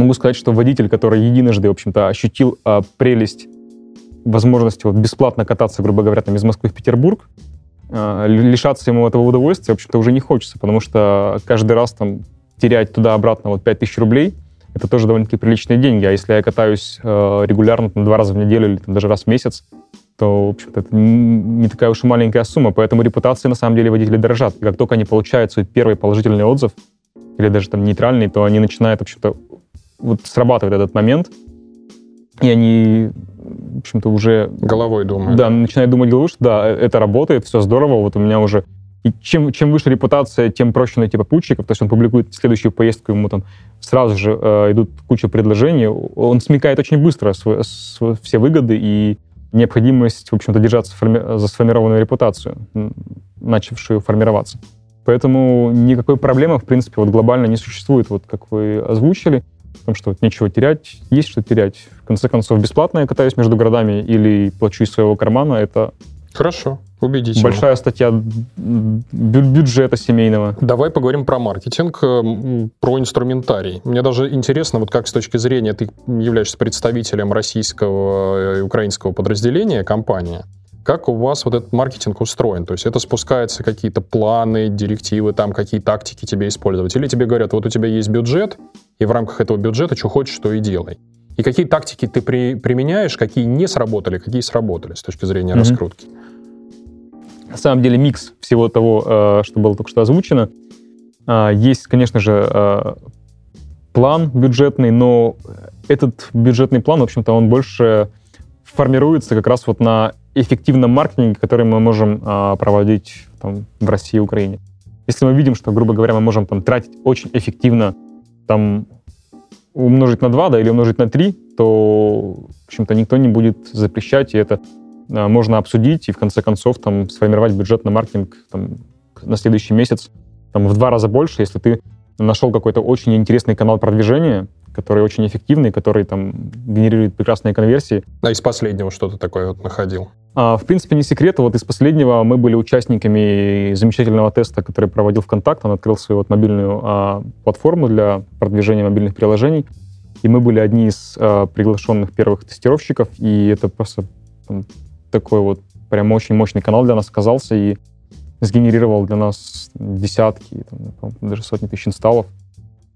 [0.00, 3.48] могу сказать, что водитель, который единожды, в общем-то, ощутил а, прелесть
[4.24, 7.28] возможности вот, бесплатно кататься, грубо говоря, там, из Москвы в Петербург,
[7.90, 12.20] а, лишаться ему этого удовольствия, в общем-то, уже не хочется, потому что каждый раз там
[12.58, 14.34] терять туда-обратно вот 5000 рублей,
[14.74, 16.04] это тоже довольно-таки приличные деньги.
[16.06, 19.24] А если я катаюсь э, регулярно, там, два раза в неделю или там, даже раз
[19.24, 19.64] в месяц,
[20.16, 22.72] то, в общем-то, это не такая уж и маленькая сумма.
[22.72, 24.56] Поэтому репутации, на самом деле, водители дорожат.
[24.56, 26.72] И как только они получают свой первый положительный отзыв,
[27.38, 29.36] или даже там нейтральный, то они начинают, в общем-то,
[30.02, 31.30] вот срабатывает этот момент,
[32.40, 34.50] и они, в общем-то, уже...
[34.60, 35.36] Головой думают.
[35.36, 38.64] Да, начинают думать головой, что да, э, это работает, все здорово, вот у меня уже
[39.04, 41.66] и чем, чем выше репутация, тем проще найти попутчиков.
[41.66, 43.42] То есть он публикует следующую поездку, ему там
[43.80, 45.88] сразу же э, идут куча предложений.
[45.88, 49.18] Он смекает очень быстро св- св- все выгоды и
[49.50, 52.56] необходимость, в общем-то, держаться форми- за сформированную репутацию,
[53.40, 54.58] начавшую формироваться.
[55.04, 60.10] Поэтому никакой проблемы, в принципе, вот глобально не существует, вот как вы озвучили, потому что
[60.10, 61.76] вот нечего терять, есть что терять.
[62.02, 65.92] В конце концов, бесплатно я катаюсь между городами или плачу из своего кармана, это
[66.32, 66.78] Хорошо.
[67.00, 67.42] Убедительно.
[67.42, 68.12] Большая статья
[68.56, 70.56] бюджета семейного.
[70.60, 73.80] Давай поговорим про маркетинг, э, про инструментарий.
[73.84, 79.82] Мне даже интересно, вот как с точки зрения, ты являешься представителем российского и украинского подразделения
[79.82, 80.42] компании,
[80.84, 82.66] как у вас вот этот маркетинг устроен?
[82.66, 86.94] То есть это спускаются какие-то планы, директивы, там какие тактики тебе использовать?
[86.96, 88.58] Или тебе говорят, вот у тебя есть бюджет,
[88.98, 90.98] и в рамках этого бюджета что хочешь, то и делай?
[91.36, 95.58] И какие тактики ты при, применяешь, какие не сработали, какие сработали с точки зрения mm-hmm.
[95.58, 96.06] раскрутки?
[97.48, 100.50] На самом деле микс всего того, э, что было только что озвучено.
[101.26, 102.94] А, есть, конечно же, э,
[103.92, 105.36] план бюджетный, но
[105.88, 108.08] этот бюджетный план, в общем-то, он больше
[108.74, 114.16] формируется как раз вот на эффективном маркетинге, который мы можем а, проводить там, в России
[114.16, 114.60] и Украине.
[115.06, 117.94] Если мы видим, что, грубо говоря, мы можем там тратить очень эффективно,
[118.46, 118.86] там,
[119.74, 124.34] умножить на 2, да, или умножить на 3, то, в общем-то, никто не будет запрещать,
[124.34, 124.60] и это
[125.10, 128.78] а, можно обсудить и в конце концов там сформировать бюджет на маркетинг там,
[129.22, 130.10] на следующий месяц
[130.52, 131.80] там, в два раза больше, если ты
[132.18, 136.32] нашел какой-то очень интересный канал продвижения, который очень эффективный, который там
[136.66, 138.02] генерирует прекрасные конверсии.
[138.22, 140.08] А из последнего что-то такое вот находил?
[140.34, 141.38] А, в принципе, не секрет.
[141.38, 145.64] Вот из последнего мы были участниками замечательного теста, который проводил ВКонтакт.
[145.64, 149.66] Он открыл свою вот мобильную а, платформу для продвижения мобильных приложений.
[150.22, 153.08] И мы были одни из а, приглашенных первых тестировщиков.
[153.18, 154.04] И это просто
[154.46, 154.64] там,
[155.10, 157.76] такой вот прям очень мощный канал для нас оказался и
[158.40, 160.64] сгенерировал для нас десятки,
[161.00, 162.26] там, даже сотни тысяч инсталлов.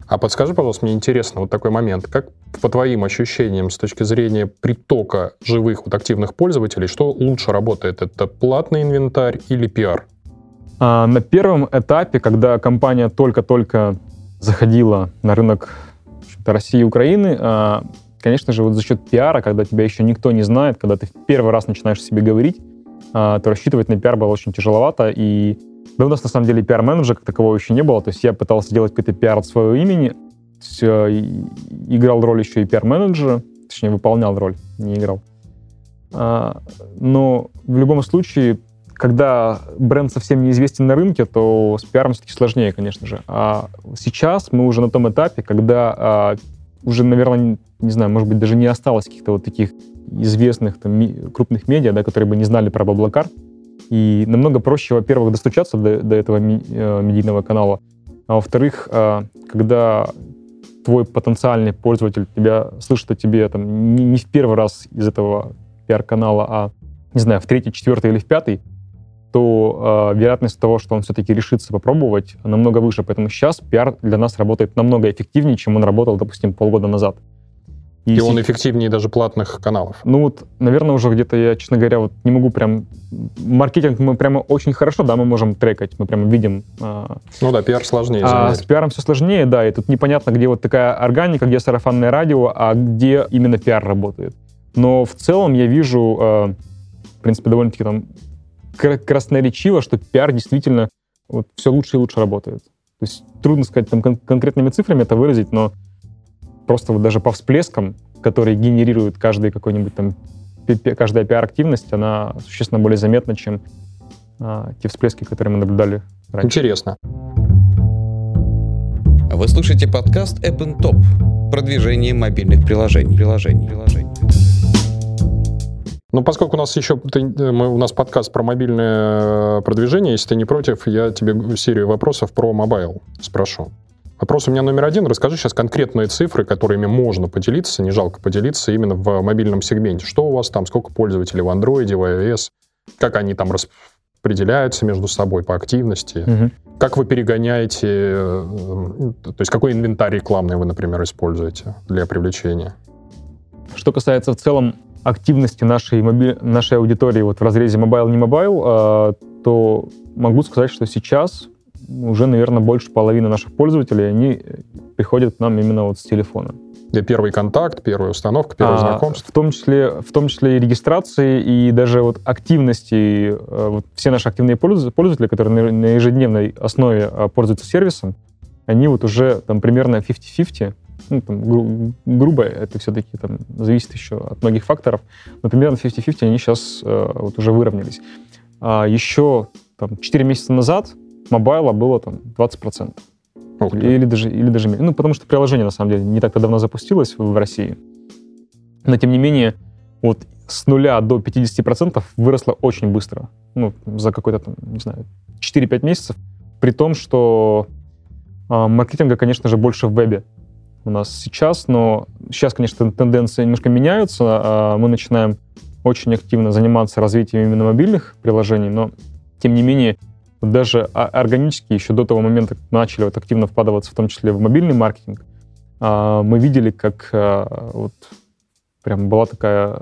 [0.08, 2.06] А подскажи, пожалуйста, мне интересно вот такой момент.
[2.06, 2.28] Как
[2.60, 8.02] по твоим ощущениям с точки зрения притока живых вот активных пользователей, что лучше работает?
[8.02, 10.06] Это платный инвентарь или пиар?
[10.78, 13.96] А, на первом этапе, когда компания только-только
[14.40, 15.70] заходила на рынок
[16.44, 17.82] России и Украины, а,
[18.20, 21.26] конечно же, вот за счет пиара, когда тебя еще никто не знает, когда ты в
[21.26, 22.60] первый раз начинаешь себе говорить,
[23.12, 25.12] а, то рассчитывать на пиар было очень тяжеловато.
[25.14, 25.58] И
[25.98, 28.00] да, у нас на самом деле пиар-менеджера как такового еще не было.
[28.00, 30.12] То есть я пытался делать какой-то пиар от своего имени,
[30.82, 31.10] э,
[31.88, 35.20] играл роль еще и пиар-менеджера, точнее, выполнял роль, не играл.
[36.12, 36.62] А,
[36.98, 38.58] но в любом случае,
[38.94, 43.20] когда бренд совсем неизвестен на рынке, то с пиаром все-таки сложнее, конечно же.
[43.26, 43.68] А
[43.98, 46.36] сейчас мы уже на том этапе, когда а,
[46.82, 49.72] уже, наверное, не знаю, может быть, даже не осталось каких-то вот таких
[50.10, 53.26] известных там, ми- крупных медиа, да, которые бы не знали про Баблакар.
[53.90, 56.40] И намного проще, во-первых, достучаться до, до этого э,
[57.02, 57.80] медийного канала,
[58.26, 60.06] а во-вторых, э, когда
[60.84, 65.52] твой потенциальный пользователь тебя слышит о тебе там, не, не в первый раз из этого
[65.86, 66.70] пиар-канала, а,
[67.14, 68.60] не знаю, в третий, четвертый или в пятый,
[69.32, 73.02] то э, вероятность того, что он все-таки решится попробовать, намного выше.
[73.02, 77.16] Поэтому сейчас пиар для нас работает намного эффективнее, чем он работал, допустим, полгода назад.
[78.06, 79.96] И, и он эффективнее даже платных каналов.
[80.04, 82.86] Ну вот, наверное, уже где-то я, честно говоря, вот не могу прям...
[83.38, 86.62] Маркетинг мы прямо очень хорошо, да, мы можем трекать, мы прямо видим...
[86.80, 87.18] А...
[87.40, 88.22] Ну да, пиар сложнее.
[88.24, 92.12] А с пиаром все сложнее, да, и тут непонятно, где вот такая органика, где сарафанное
[92.12, 94.36] радио, а где именно пиар работает.
[94.76, 96.54] Но в целом я вижу, э,
[97.18, 98.04] в принципе, довольно-таки там
[98.76, 100.90] красноречиво, что пиар действительно
[101.28, 102.62] вот, все лучше и лучше работает.
[102.62, 105.72] То есть трудно сказать там кон- конкретными цифрами это выразить, но
[106.66, 110.14] просто вот даже по всплескам, которые генерирует каждый какой-нибудь там
[110.96, 113.60] каждая пиар-активность, она существенно более заметна, чем
[114.40, 116.02] а, те всплески, которые мы наблюдали
[116.32, 116.58] раньше.
[116.58, 116.96] Интересно.
[119.32, 121.50] Вы слушаете подкаст App Top.
[121.50, 123.16] Продвижение мобильных приложений.
[123.16, 124.10] приложений, приложений.
[126.12, 130.30] Ну, поскольку у нас еще ты, мы, у нас подкаст про мобильное э, продвижение, если
[130.30, 133.70] ты не против, я тебе серию вопросов про mobile спрошу.
[134.18, 135.06] Вопрос у меня номер один.
[135.06, 140.06] Расскажи сейчас конкретные цифры, которыми можно поделиться, не жалко поделиться именно в мобильном сегменте.
[140.06, 142.48] Что у вас там, сколько пользователей в Android, в iOS,
[142.98, 146.50] как они там распределяются между собой по активности, угу.
[146.78, 152.74] как вы перегоняете, э, то есть какой инвентарь рекламный вы, например, используете для привлечения?
[153.74, 156.36] Что касается в целом активности нашей, моби...
[156.40, 159.12] нашей аудитории вот в разрезе mobile, не mobile, э,
[159.44, 161.48] то могу сказать, что сейчас
[161.88, 164.42] уже, наверное, больше половины наших пользователей, они
[164.96, 166.54] приходят к нам именно вот с телефона.
[166.92, 169.28] И первый контакт, первая установка, первое а, знакомство.
[169.28, 173.36] В том, числе, в том числе и регистрации, и даже вот активности.
[173.36, 178.14] Э, вот все наши активные пользователи, которые на ежедневной основе э, пользуются сервисом,
[178.66, 180.74] они вот уже там примерно 50-50,
[181.10, 185.00] ну, там, гру- грубо, это все-таки там зависит еще от многих факторов,
[185.42, 188.00] но примерно 50-50 они сейчас э, вот уже выровнялись.
[188.60, 190.94] А еще там, 4 месяца назад
[191.30, 192.94] мобайла было там 20%.
[193.72, 194.82] Или, или даже, или даже меньше.
[194.82, 197.78] Ну, потому что приложение, на самом деле, не так-то давно запустилось в, России.
[198.84, 199.54] Но, тем не менее,
[200.02, 203.28] вот с нуля до 50% выросла очень быстро.
[203.54, 205.06] Ну, за какой-то там, не знаю,
[205.40, 206.16] 4-5 месяцев.
[206.60, 207.66] При том, что
[208.48, 210.22] э, маркетинга, конечно же, больше в вебе
[210.84, 214.24] у нас сейчас, но сейчас, конечно, тенденции немножко меняются.
[214.44, 215.38] Э, мы начинаем
[215.82, 218.90] очень активно заниматься развитием именно мобильных приложений, но,
[219.38, 219.96] тем не менее,
[220.50, 224.40] даже органически еще до того момента, как начали вот активно вкладываться, в том числе в
[224.40, 225.24] мобильный маркетинг,
[225.80, 227.92] э, мы видели, как э, вот
[228.82, 229.80] прям была такая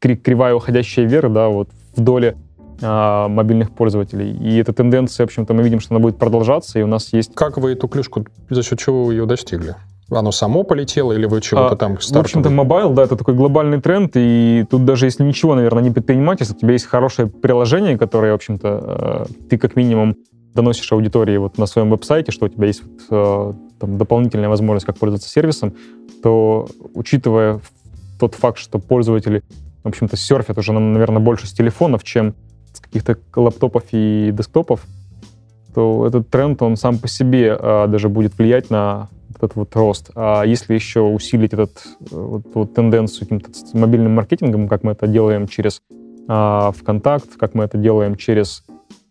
[0.00, 2.36] кривая уходящая вверх, да, вот в доле
[2.82, 4.32] а, мобильных пользователей.
[4.32, 7.34] И эта тенденция, в общем-то, мы видим, что она будет продолжаться, и у нас есть...
[7.34, 9.76] Как вы эту клюшку, за счет чего вы ее достигли?
[10.14, 12.22] Оно само полетело или вы чего-то а, там стартовали?
[12.22, 15.90] В общем-то, mobile, да, это такой глобальный тренд, и тут даже если ничего, наверное, не
[15.90, 20.16] предпринимать, если у тебя есть хорошее приложение, которое, в общем-то, э, ты как минимум
[20.54, 24.86] доносишь аудитории вот на своем веб-сайте, что у тебя есть вот, э, там, дополнительная возможность,
[24.86, 25.74] как пользоваться сервисом,
[26.22, 27.60] то, учитывая
[28.20, 29.42] тот факт, что пользователи,
[29.82, 32.34] в общем-то, серфят уже, наверное, больше с телефонов, чем
[32.72, 34.84] с каких-то лаптопов и десктопов,
[35.74, 39.08] то этот тренд, он сам по себе а, даже будет влиять на
[39.42, 40.10] этот вот рост.
[40.14, 45.48] А если еще усилить этот, вот, вот тенденцию каким-то мобильным маркетингом, как мы это делаем
[45.48, 45.82] через
[46.28, 48.64] а, ВКонтакт, как мы это делаем через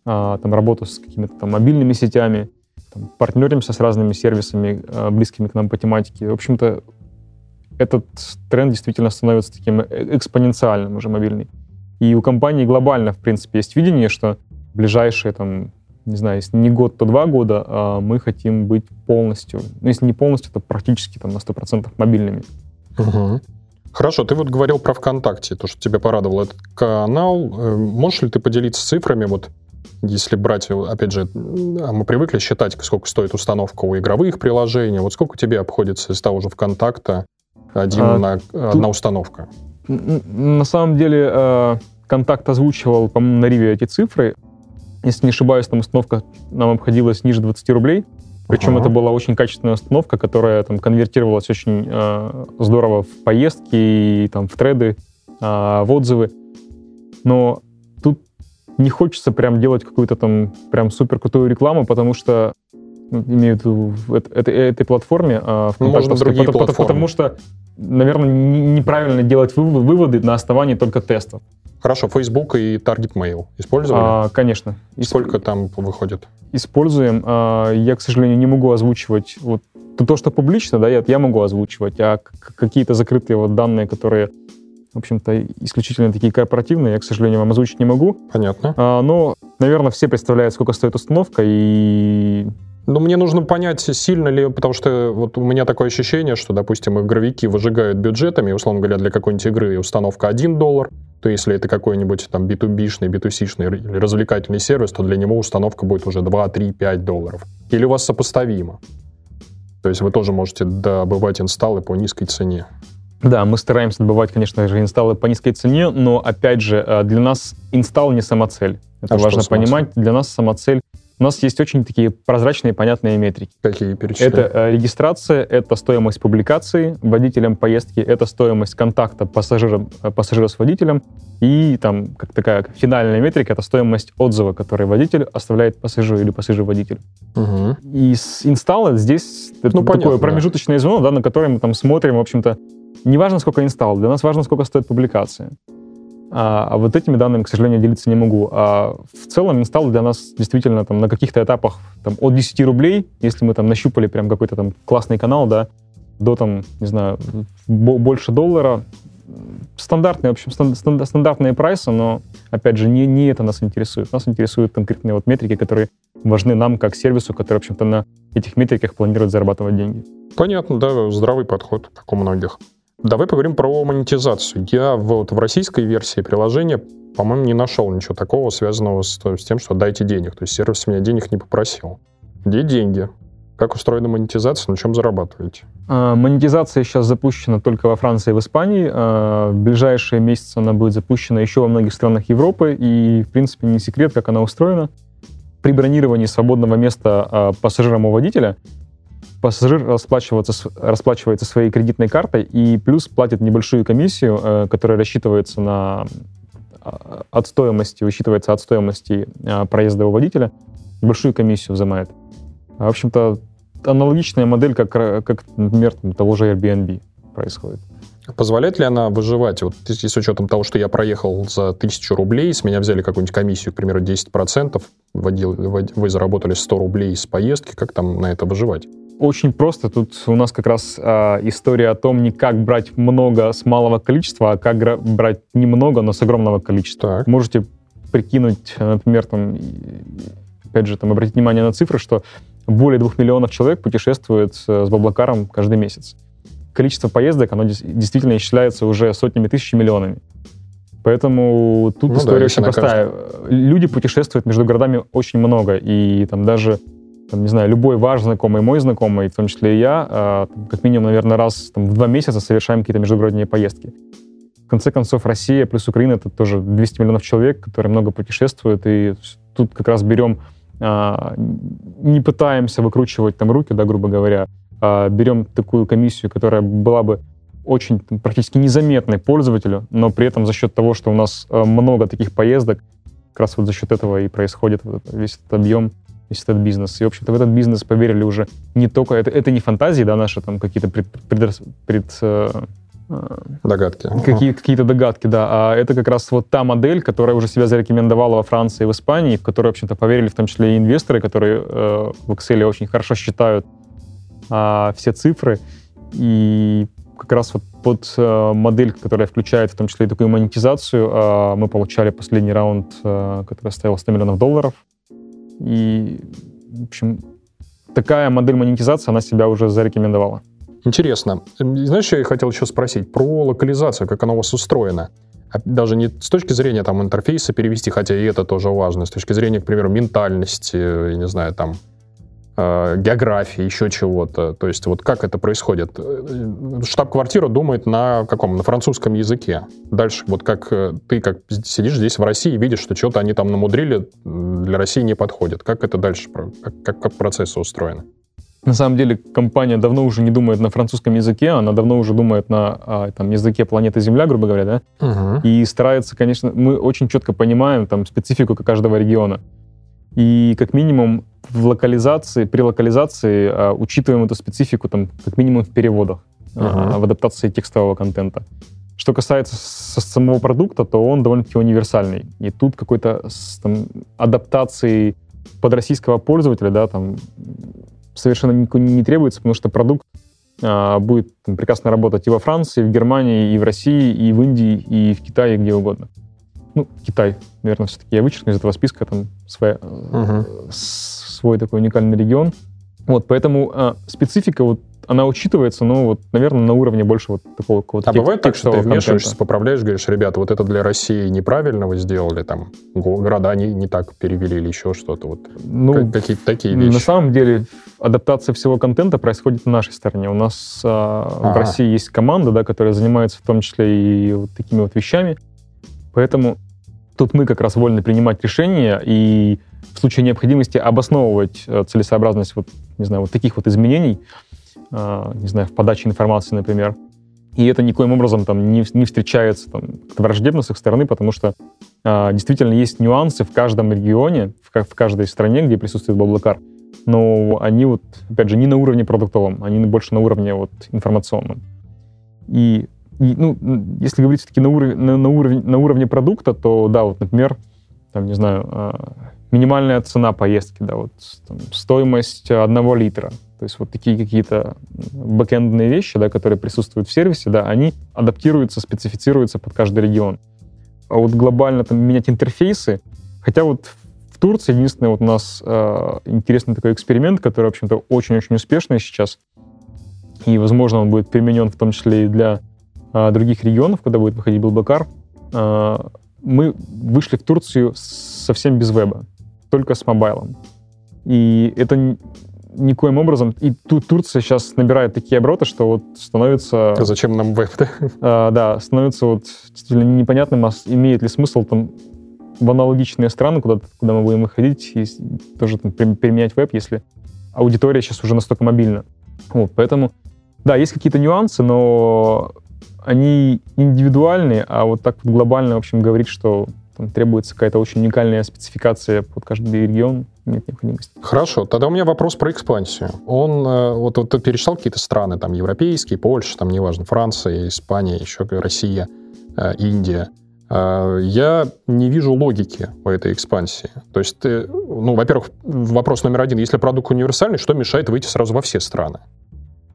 [0.04, 2.50] а, там, работу с какими-то там мобильными сетями,
[2.92, 6.28] там, партнеримся с разными сервисами, а, близкими к нам по тематике.
[6.28, 6.82] В общем-то,
[7.78, 8.06] этот
[8.50, 11.48] тренд действительно становится таким э, экспоненциальным уже мобильный.
[12.00, 14.38] И у компании глобально, в принципе, есть видение, что
[14.74, 15.72] ближайшие, там,
[16.04, 20.06] не знаю, если не год, то два года а мы хотим быть полностью, ну, если
[20.06, 22.42] не полностью, то практически там на 100% мобильными.
[22.98, 23.40] Угу.
[23.92, 27.52] Хорошо, ты вот говорил про ВКонтакте, то, что тебя порадовал этот канал.
[27.58, 29.50] Э, можешь ли ты поделиться цифрами, вот
[30.02, 35.12] если брать, опять же, а мы привыкли считать, сколько стоит установка у игровых приложений, вот
[35.12, 37.26] сколько тебе обходится из того же ВКонтакта
[37.74, 39.48] один а, на, тут, одна установка?
[39.86, 44.34] На самом деле, э, контакт озвучивал, по-моему, на Риве эти цифры.
[45.04, 48.04] Если не ошибаюсь, там установка нам обходилась ниже 20 рублей.
[48.48, 48.80] Причем ага.
[48.80, 53.74] это была очень качественная установка, которая там конвертировалась очень э, здорово в поездки
[54.24, 54.96] и там в треды,
[55.40, 56.30] э, в отзывы.
[57.24, 57.62] Но
[58.02, 58.20] тут
[58.78, 62.52] не хочется прям делать какую-то там прям супер крутую рекламу, потому что
[63.10, 67.36] ну, имею в виду этой, этой платформе, э, в ну, потому, потому, потому что
[67.76, 71.42] наверное, неправильно делать выводы на основании только тестов.
[71.82, 74.02] Хорошо, Facebook и Target Mail использовали?
[74.04, 74.76] А, конечно.
[75.00, 76.28] Сколько там выходит?
[76.52, 77.24] Используем.
[77.26, 79.62] А, я, к сожалению, не могу озвучивать вот
[80.06, 82.18] то, что публично, да, я, я могу озвучивать, а
[82.56, 84.30] какие-то закрытые вот данные, которые,
[84.94, 88.16] в общем-то, исключительно такие корпоративные, я, к сожалению, вам озвучить не могу.
[88.32, 88.74] Понятно.
[88.76, 92.46] А, но, наверное, все представляют, сколько стоит установка, и
[92.86, 96.98] ну, мне нужно понять, сильно ли, потому что вот у меня такое ощущение, что, допустим,
[97.00, 100.90] игровики выжигают бюджетами, условно говоря, для какой-нибудь игры установка 1 доллар,
[101.20, 106.06] то если это какой-нибудь там B2B-шный, B2C-шный или развлекательный сервис, то для него установка будет
[106.06, 107.44] уже 2, 3, 5 долларов.
[107.70, 108.80] Или у вас сопоставимо?
[109.82, 112.66] То есть вы тоже можете добывать инсталлы по низкой цене.
[113.22, 117.20] Да, мы стараемся добывать, конечно же, инсталлы по низкой цене, но, опять же, э, для
[117.20, 118.80] нас инсталл не самоцель.
[119.00, 119.90] Это а важно понимать.
[119.94, 120.80] Для нас самоцель
[121.18, 123.52] у нас есть очень такие прозрачные, понятные метрики.
[123.60, 124.34] Какие перечисляют?
[124.34, 130.58] Это э, регистрация, это стоимость публикации водителем поездки, это стоимость контакта пассажира, э, пассажира с
[130.58, 131.02] водителем,
[131.40, 137.00] и там как такая финальная метрика— это стоимость отзыва, который водитель оставляет пассажиру или пассажир-водитель.
[137.34, 137.76] Угу.
[137.92, 140.80] И с инсталла здесь ну, такое понятно, промежуточное да.
[140.80, 142.58] звено, да, на которое мы там смотрим, в общем-то,
[143.04, 145.50] не важно, сколько инсталл, для нас важно, сколько стоит публикация.
[146.34, 148.48] А, а вот этими данными, к сожалению, делиться не могу.
[148.50, 153.06] А в целом инсталл для нас действительно там на каких-то этапах там, от 10 рублей,
[153.20, 155.68] если мы там нащупали прям какой-то там классный канал, да,
[156.18, 157.18] до там, не знаю,
[157.66, 158.82] больше доллара.
[159.76, 164.10] Стандартные, в общем, стандартные прайсы, но, опять же, не, не это нас интересует.
[164.10, 165.90] Нас интересуют конкретные вот метрики, которые
[166.24, 170.04] важны нам как сервису, который, в общем-то, на этих метриках планирует зарабатывать деньги.
[170.34, 172.58] Понятно, да, здравый подход, как у многих.
[173.02, 174.64] Давай поговорим про монетизацию.
[174.70, 176.80] Я вот в российской версии приложения,
[177.16, 180.36] по-моему, не нашел ничего такого, связанного с, с тем, что дайте денег.
[180.36, 181.98] То есть сервис меня денег не попросил.
[182.44, 183.08] Где деньги?
[183.56, 185.64] Как устроена монетизация, на чем зарабатываете?
[185.88, 188.88] А, монетизация сейчас запущена только во Франции и в Испании.
[188.92, 192.76] А, в ближайшие месяцы она будет запущена еще во многих странах Европы.
[192.78, 194.90] И, в принципе, не секрет, как она устроена.
[195.60, 198.56] При бронировании свободного места а, пассажиром у водителя
[199.42, 206.06] пассажир расплачивается, расплачивается своей кредитной картой и плюс платит небольшую комиссию, э, которая рассчитывается на
[206.80, 210.52] а, от стоимости, высчитывается от стоимости а, проезда у водителя,
[211.02, 212.08] большую комиссию взимает.
[212.78, 213.38] В общем-то,
[213.84, 217.02] аналогичная модель, как, как например, того же Airbnb
[217.34, 217.80] происходит.
[218.36, 219.62] Позволяет ли она выживать?
[219.62, 223.72] Вот с учетом того, что я проехал за тысячу рублей, с меня взяли какую-нибудь комиссию,
[223.72, 224.80] к примеру, 10%,
[225.12, 228.86] вводил, вы заработали 100 рублей с поездки, как там на это выживать?
[229.18, 229.88] Очень просто.
[229.88, 233.98] Тут у нас как раз э, история о том, не как брать много с малого
[233.98, 237.18] количества, а как брать немного, но с огромного количества.
[237.18, 237.26] Так.
[237.26, 237.64] Можете
[238.10, 239.58] прикинуть, например, там,
[240.68, 242.22] опять же, там, обратить внимание на цифры, что
[242.66, 246.16] более двух миллионов человек путешествует с Баблакаром каждый месяц
[246.72, 250.16] количество поездок, оно действительно исчисляется уже сотнями тысяч миллионами.
[251.04, 253.10] Поэтому тут ну, история да, очень простая.
[253.48, 256.78] Люди путешествуют между городами очень много, и там даже,
[257.32, 260.84] там, не знаю, любой ваш знакомый, мой знакомый, в том числе и я, э, как
[260.84, 263.92] минимум, наверное, раз там, в два месяца совершаем какие-то междугородние поездки.
[264.64, 269.14] В конце концов, Россия плюс Украина— это тоже 200 миллионов человек, которые много путешествуют, и
[269.54, 270.38] тут как раз берем,
[270.80, 271.34] э,
[272.02, 274.46] не пытаемся выкручивать там руки, да, грубо говоря,
[274.82, 277.20] а, берем такую комиссию, которая была бы
[277.64, 282.08] очень практически незаметной пользователю, но при этом за счет того, что у нас а, много
[282.08, 282.82] таких поездок,
[283.32, 285.92] как раз вот за счет этого и происходит вот весь этот объем,
[286.32, 287.00] весь этот бизнес.
[287.00, 289.14] И, в общем-то, в этот бизнес поверили уже не только...
[289.14, 292.48] Это, это не фантазии, да, наши там какие-то пред, пред, пред, э,
[293.62, 294.08] Догадки.
[294.24, 295.46] Какие, какие-то догадки, да.
[295.50, 298.90] А это как раз вот та модель, которая уже себя зарекомендовала во Франции и в
[298.90, 302.64] Испании, в которую, в общем-то, поверили в том числе и инвесторы, которые э, в Excel
[302.64, 303.66] очень хорошо считают
[304.50, 305.58] а, все цифры.
[306.12, 306.86] И
[307.18, 311.56] как раз вот под а, модель, которая включает в том числе и такую монетизацию, а,
[311.56, 314.74] мы получали последний раунд, а, который стоил 100 миллионов долларов.
[315.60, 316.20] И,
[316.70, 317.20] в общем,
[317.94, 320.42] такая модель монетизации, она себя уже зарекомендовала.
[320.84, 321.42] Интересно.
[321.58, 323.12] Знаешь, что я хотел еще спросить?
[323.12, 325.10] Про локализацию, как она у вас устроена.
[325.64, 329.34] Даже не с точки зрения там интерфейса перевести, хотя и это тоже важно, с точки
[329.34, 331.74] зрения, к примеру, ментальности, я не знаю, там,
[332.54, 334.52] Э, географии, еще чего-то.
[334.52, 335.92] То есть вот как это происходит?
[335.96, 338.56] Э, штаб-квартира думает на каком?
[338.56, 339.62] На французском языке.
[339.90, 343.32] Дальше вот как э, ты как сидишь здесь в России и видишь, что что-то они
[343.32, 345.62] там намудрили, для России не подходит.
[345.62, 346.28] Как это дальше?
[346.28, 348.04] Как, как, как процессы устроены?
[348.66, 352.50] На самом деле компания давно уже не думает на французском языке, она давно уже думает
[352.50, 354.82] на а, там, языке планеты Земля, грубо говоря, да?
[355.00, 355.40] Угу.
[355.42, 359.40] И старается, конечно, мы очень четко понимаем там специфику каждого региона.
[360.14, 365.70] И как минимум в локализации, при локализации а, учитываем эту специфику там как минимум в
[365.70, 366.24] переводах,
[366.54, 366.98] uh-huh.
[366.98, 368.42] в адаптации текстового контента.
[368.96, 372.26] Что касается самого продукта, то он довольно-таки универсальный.
[372.38, 373.28] И тут какой-то
[373.62, 373.86] там,
[374.16, 375.16] адаптации
[375.60, 377.16] под российского пользователя, да, там
[378.14, 380.06] совершенно не, не требуется, потому что продукт
[380.62, 384.32] а, будет там, прекрасно работать и во Франции, и в Германии, и в России, и
[384.32, 386.08] в Индии, и в Китае, где угодно
[386.74, 390.70] ну, Китай, наверное, все-таки я вычеркну из этого списка, там своя, угу.
[391.42, 392.52] Свой такой уникальный регион.
[393.06, 397.82] Вот, поэтому а, специфика вот она учитывается, но вот, наверное, на уровне больше вот такого
[397.82, 399.36] какого-то А бывает так, что ты вмешиваешься, контента.
[399.36, 404.14] поправляешь, говоришь, ребята, вот это для России неправильно вы сделали, там, города не, не так
[404.14, 406.94] перевели или еще что-то, вот ну, какие-то такие вещи.
[406.94, 407.66] На самом деле
[407.98, 410.30] адаптация всего контента происходит на нашей стороне.
[410.30, 414.50] У нас а, в России есть команда, да, которая занимается в том числе и вот
[414.56, 415.36] такими вот вещами.
[416.14, 416.58] Поэтому
[417.16, 419.58] тут мы как раз вольны принимать решения и
[419.94, 424.20] в случае необходимости обосновывать э, целесообразность вот, не знаю, вот таких вот изменений,
[424.90, 426.94] э, не знаю, в подаче информации, например.
[427.56, 429.82] И это никоим образом там не, не встречается там,
[430.16, 431.54] враждебно с их стороны, потому что
[432.04, 436.58] э, действительно есть нюансы в каждом регионе, в, в каждой стране, где присутствует Баблакар,
[437.04, 441.60] но они вот, опять же, не на уровне продуктовом, они больше на уровне вот информационном.
[442.48, 442.86] И
[443.22, 443.56] ну,
[444.00, 447.56] если говорить все-таки на, уровень, на, на, уровень, на уровне продукта, то да, вот, например,
[448.12, 449.12] там, не знаю, а,
[449.52, 451.12] минимальная цена поездки, да, вот
[451.46, 453.30] там, стоимость одного литра.
[453.58, 454.76] То есть вот такие какие-то
[455.12, 460.40] бэкэндные вещи, да, которые присутствуют в сервисе, да, они адаптируются, специфицируются под каждый регион.
[461.08, 463.00] А вот глобально там менять интерфейсы,
[463.40, 463.90] хотя вот
[464.32, 468.98] в Турции единственный вот у нас э, интересный такой эксперимент, который, в общем-то, очень-очень успешный
[468.98, 469.38] сейчас,
[470.46, 472.60] и, возможно, он будет применен в том числе и для
[473.12, 475.06] других регионов, куда будет выходить Блбкар,
[475.52, 476.10] а,
[476.42, 479.24] мы вышли в Турцию совсем без веба,
[479.70, 480.56] только с мобайлом.
[481.24, 482.16] И это
[482.74, 483.54] никоим образом...
[483.60, 486.92] И тут Турция сейчас набирает такие обороты, что вот становится...
[486.92, 487.88] А зачем нам веб, да?
[488.20, 491.90] А, да, становится вот действительно непонятным, имеет ли смысл там
[492.60, 495.04] в аналогичные страны, куда, куда мы будем выходить, и
[495.58, 497.02] тоже там, применять веб, если
[497.52, 499.04] аудитория сейчас уже настолько мобильна.
[499.52, 500.12] Вот, поэтому,
[500.64, 502.52] да, есть какие-то нюансы, но
[503.04, 508.00] они индивидуальные, а вот так вот глобально, в общем, говорить, что там требуется какая-то очень
[508.02, 511.12] уникальная спецификация под каждый регион, нет необходимости.
[511.22, 513.10] Хорошо, тогда у меня вопрос про экспансию.
[513.26, 518.16] Он, э, вот, вот ты перечислял какие-то страны, там, европейские, Польша, там, неважно, Франция, Испания,
[518.16, 519.08] еще Россия,
[519.56, 520.28] э, Индия.
[520.68, 523.90] Э, я не вижу логики в этой экспансии.
[524.12, 526.58] То есть, ну, во-первых, вопрос номер один.
[526.58, 529.20] Если продукт универсальный, что мешает выйти сразу во все страны?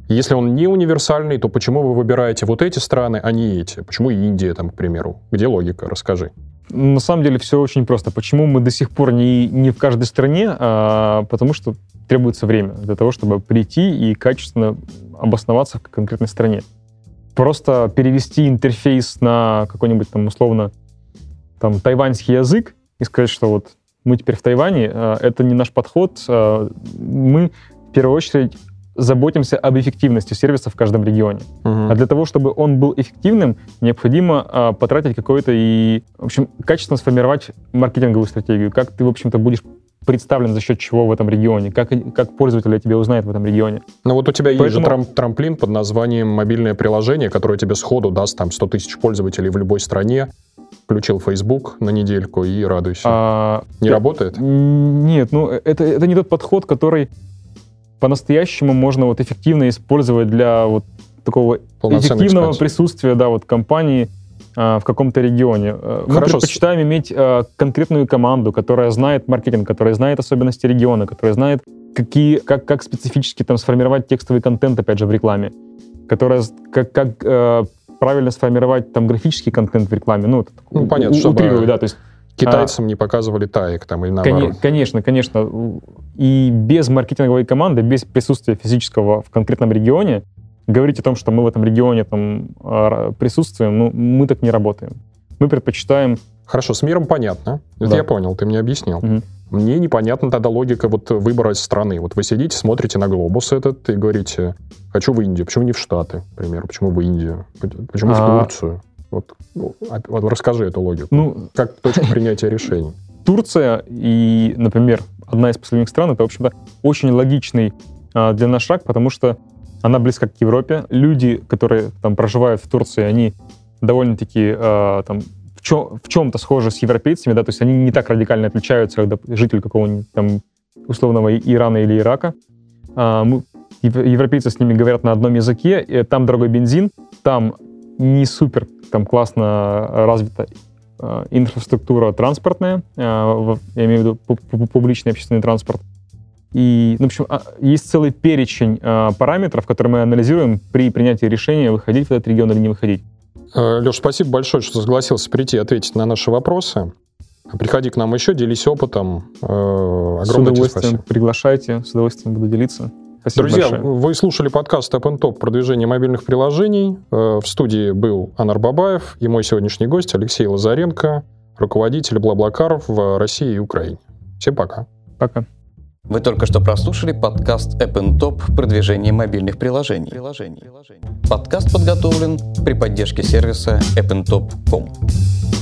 [0.09, 3.81] Если он не универсальный, то почему вы выбираете вот эти страны, а не эти?
[3.81, 5.19] Почему Индия, там, к примеру?
[5.31, 5.87] Где логика?
[5.87, 6.31] Расскажи.
[6.69, 8.11] На самом деле все очень просто.
[8.11, 10.47] Почему мы до сих пор не, не в каждой стране?
[10.49, 11.75] А, потому что
[12.07, 14.77] требуется время для того, чтобы прийти и качественно
[15.19, 16.61] обосноваться в конкретной стране.
[17.35, 20.71] Просто перевести интерфейс на какой-нибудь там условно
[21.59, 23.71] там тайваньский язык и сказать, что вот
[24.03, 26.23] мы теперь в Тайване, а, это не наш подход.
[26.29, 27.51] А, мы
[27.89, 28.57] в первую очередь
[28.97, 31.39] заботимся об эффективности сервиса в каждом регионе.
[31.63, 31.91] Uh-huh.
[31.91, 36.97] А для того, чтобы он был эффективным, необходимо а, потратить какое-то и, в общем, качественно
[36.97, 38.71] сформировать маркетинговую стратегию.
[38.71, 39.61] Как ты, в общем-то, будешь
[40.05, 43.45] представлен за счет чего в этом регионе, как, как пользователь о тебе узнает в этом
[43.45, 43.81] регионе.
[44.05, 44.65] Ну вот у тебя Поэтому...
[44.65, 48.97] есть же трам трамплин под названием мобильное приложение, которое тебе сходу даст там 100 тысяч
[48.97, 50.29] пользователей в любой стране,
[50.85, 53.01] включил Facebook на недельку и радуйся.
[53.05, 53.95] А, не я...
[53.95, 54.37] работает?
[54.37, 57.09] Нет, ну это, это не тот подход, который
[57.99, 60.85] по-настоящему можно вот эффективно использовать для вот
[61.23, 62.59] такого эффективного экспансии.
[62.59, 64.07] присутствия, да, вот компании
[64.55, 65.75] а, в каком-то регионе.
[65.79, 66.39] Э, мы Хорошо.
[66.39, 71.61] предпочитаем иметь а, конкретную команду, которая знает маркетинг, которая знает особенности региона, которая знает,
[71.93, 75.51] какие, как, как специфически там сформировать текстовый контент, опять же, в рекламе,
[76.07, 76.41] которая
[76.71, 77.65] как, как а,
[77.99, 80.27] правильно сформировать там графический контент в рекламе.
[80.27, 81.65] Ну, ну понятно, у, чтобы...
[81.65, 81.97] да, то есть
[82.37, 84.57] Китайцам а, не показывали таек там или наоборот.
[84.61, 85.49] Конечно, конечно.
[86.15, 90.23] И без маркетинговой команды, без присутствия физического в конкретном регионе,
[90.67, 94.51] говорить о том, что мы в этом регионе там а, присутствуем, ну, мы так не
[94.51, 94.93] работаем.
[95.39, 96.17] Мы предпочитаем...
[96.45, 97.59] Хорошо, с миром понятно.
[97.77, 97.95] Это да.
[97.97, 98.99] я понял, ты мне объяснил.
[98.99, 99.21] Угу.
[99.49, 101.99] Мне непонятна тогда логика вот выбора страны.
[101.99, 104.55] Вот вы сидите, смотрите на глобус этот и говорите,
[104.91, 105.45] хочу в Индию.
[105.45, 106.67] Почему не в Штаты, к примеру?
[106.67, 107.45] Почему в Индию?
[107.91, 108.15] Почему а...
[108.15, 108.81] в Турцию?
[109.11, 111.07] Вот, ну, вот расскажи эту логику.
[111.11, 112.93] Ну, как точка принятия решений.
[113.25, 117.73] Турция и, например, одна из последних стран, это, в общем-то, очень логичный
[118.13, 119.37] а, для нас шаг, потому что
[119.81, 120.85] она близка к Европе.
[120.89, 123.33] Люди, которые там проживают в Турции, они
[123.81, 125.19] довольно-таки а, там
[125.55, 129.01] в, чем, в чем-то схожи с европейцами, да, то есть они не так радикально отличаются,
[129.01, 130.41] когда житель какого-нибудь там
[130.87, 132.33] условного Ирана или Ирака.
[132.95, 133.43] А, мы,
[133.81, 136.91] европейцы с ними говорят на одном языке, там дорогой бензин,
[137.23, 137.55] там
[137.97, 140.47] не супер там классно развита
[140.99, 143.01] э, инфраструктура транспортная, э,
[143.75, 145.81] я имею в виду публичный общественный транспорт.
[146.53, 151.25] И, ну, в общем, а, есть целый перечень э, параметров, которые мы анализируем при принятии
[151.25, 153.03] решения, выходить в этот регион или не выходить.
[153.53, 156.91] Леш, спасибо большое, что согласился прийти ответить на наши вопросы.
[157.57, 159.31] Приходи к нам еще, делись опытом.
[159.41, 161.03] Огромное с удовольствием спасибо.
[161.03, 162.91] приглашайте, с удовольствием буду делиться.
[163.21, 163.81] Спасибо Друзья, большое.
[163.81, 166.99] вы слушали подкаст and Top продвижение мобильных приложений.
[167.11, 171.23] Э, в студии был Анар Бабаев и мой сегодняшний гость Алексей Лазаренко,
[171.57, 173.97] руководитель Блаблакар в России и Украине.
[174.39, 174.87] Всем пока.
[175.17, 175.45] Пока.
[176.03, 180.11] Вы только что прослушали подкаст App and Top продвижение мобильных приложений.
[180.11, 180.63] приложений.
[181.29, 185.56] Подкаст подготовлен при поддержке сервиса appntop.com.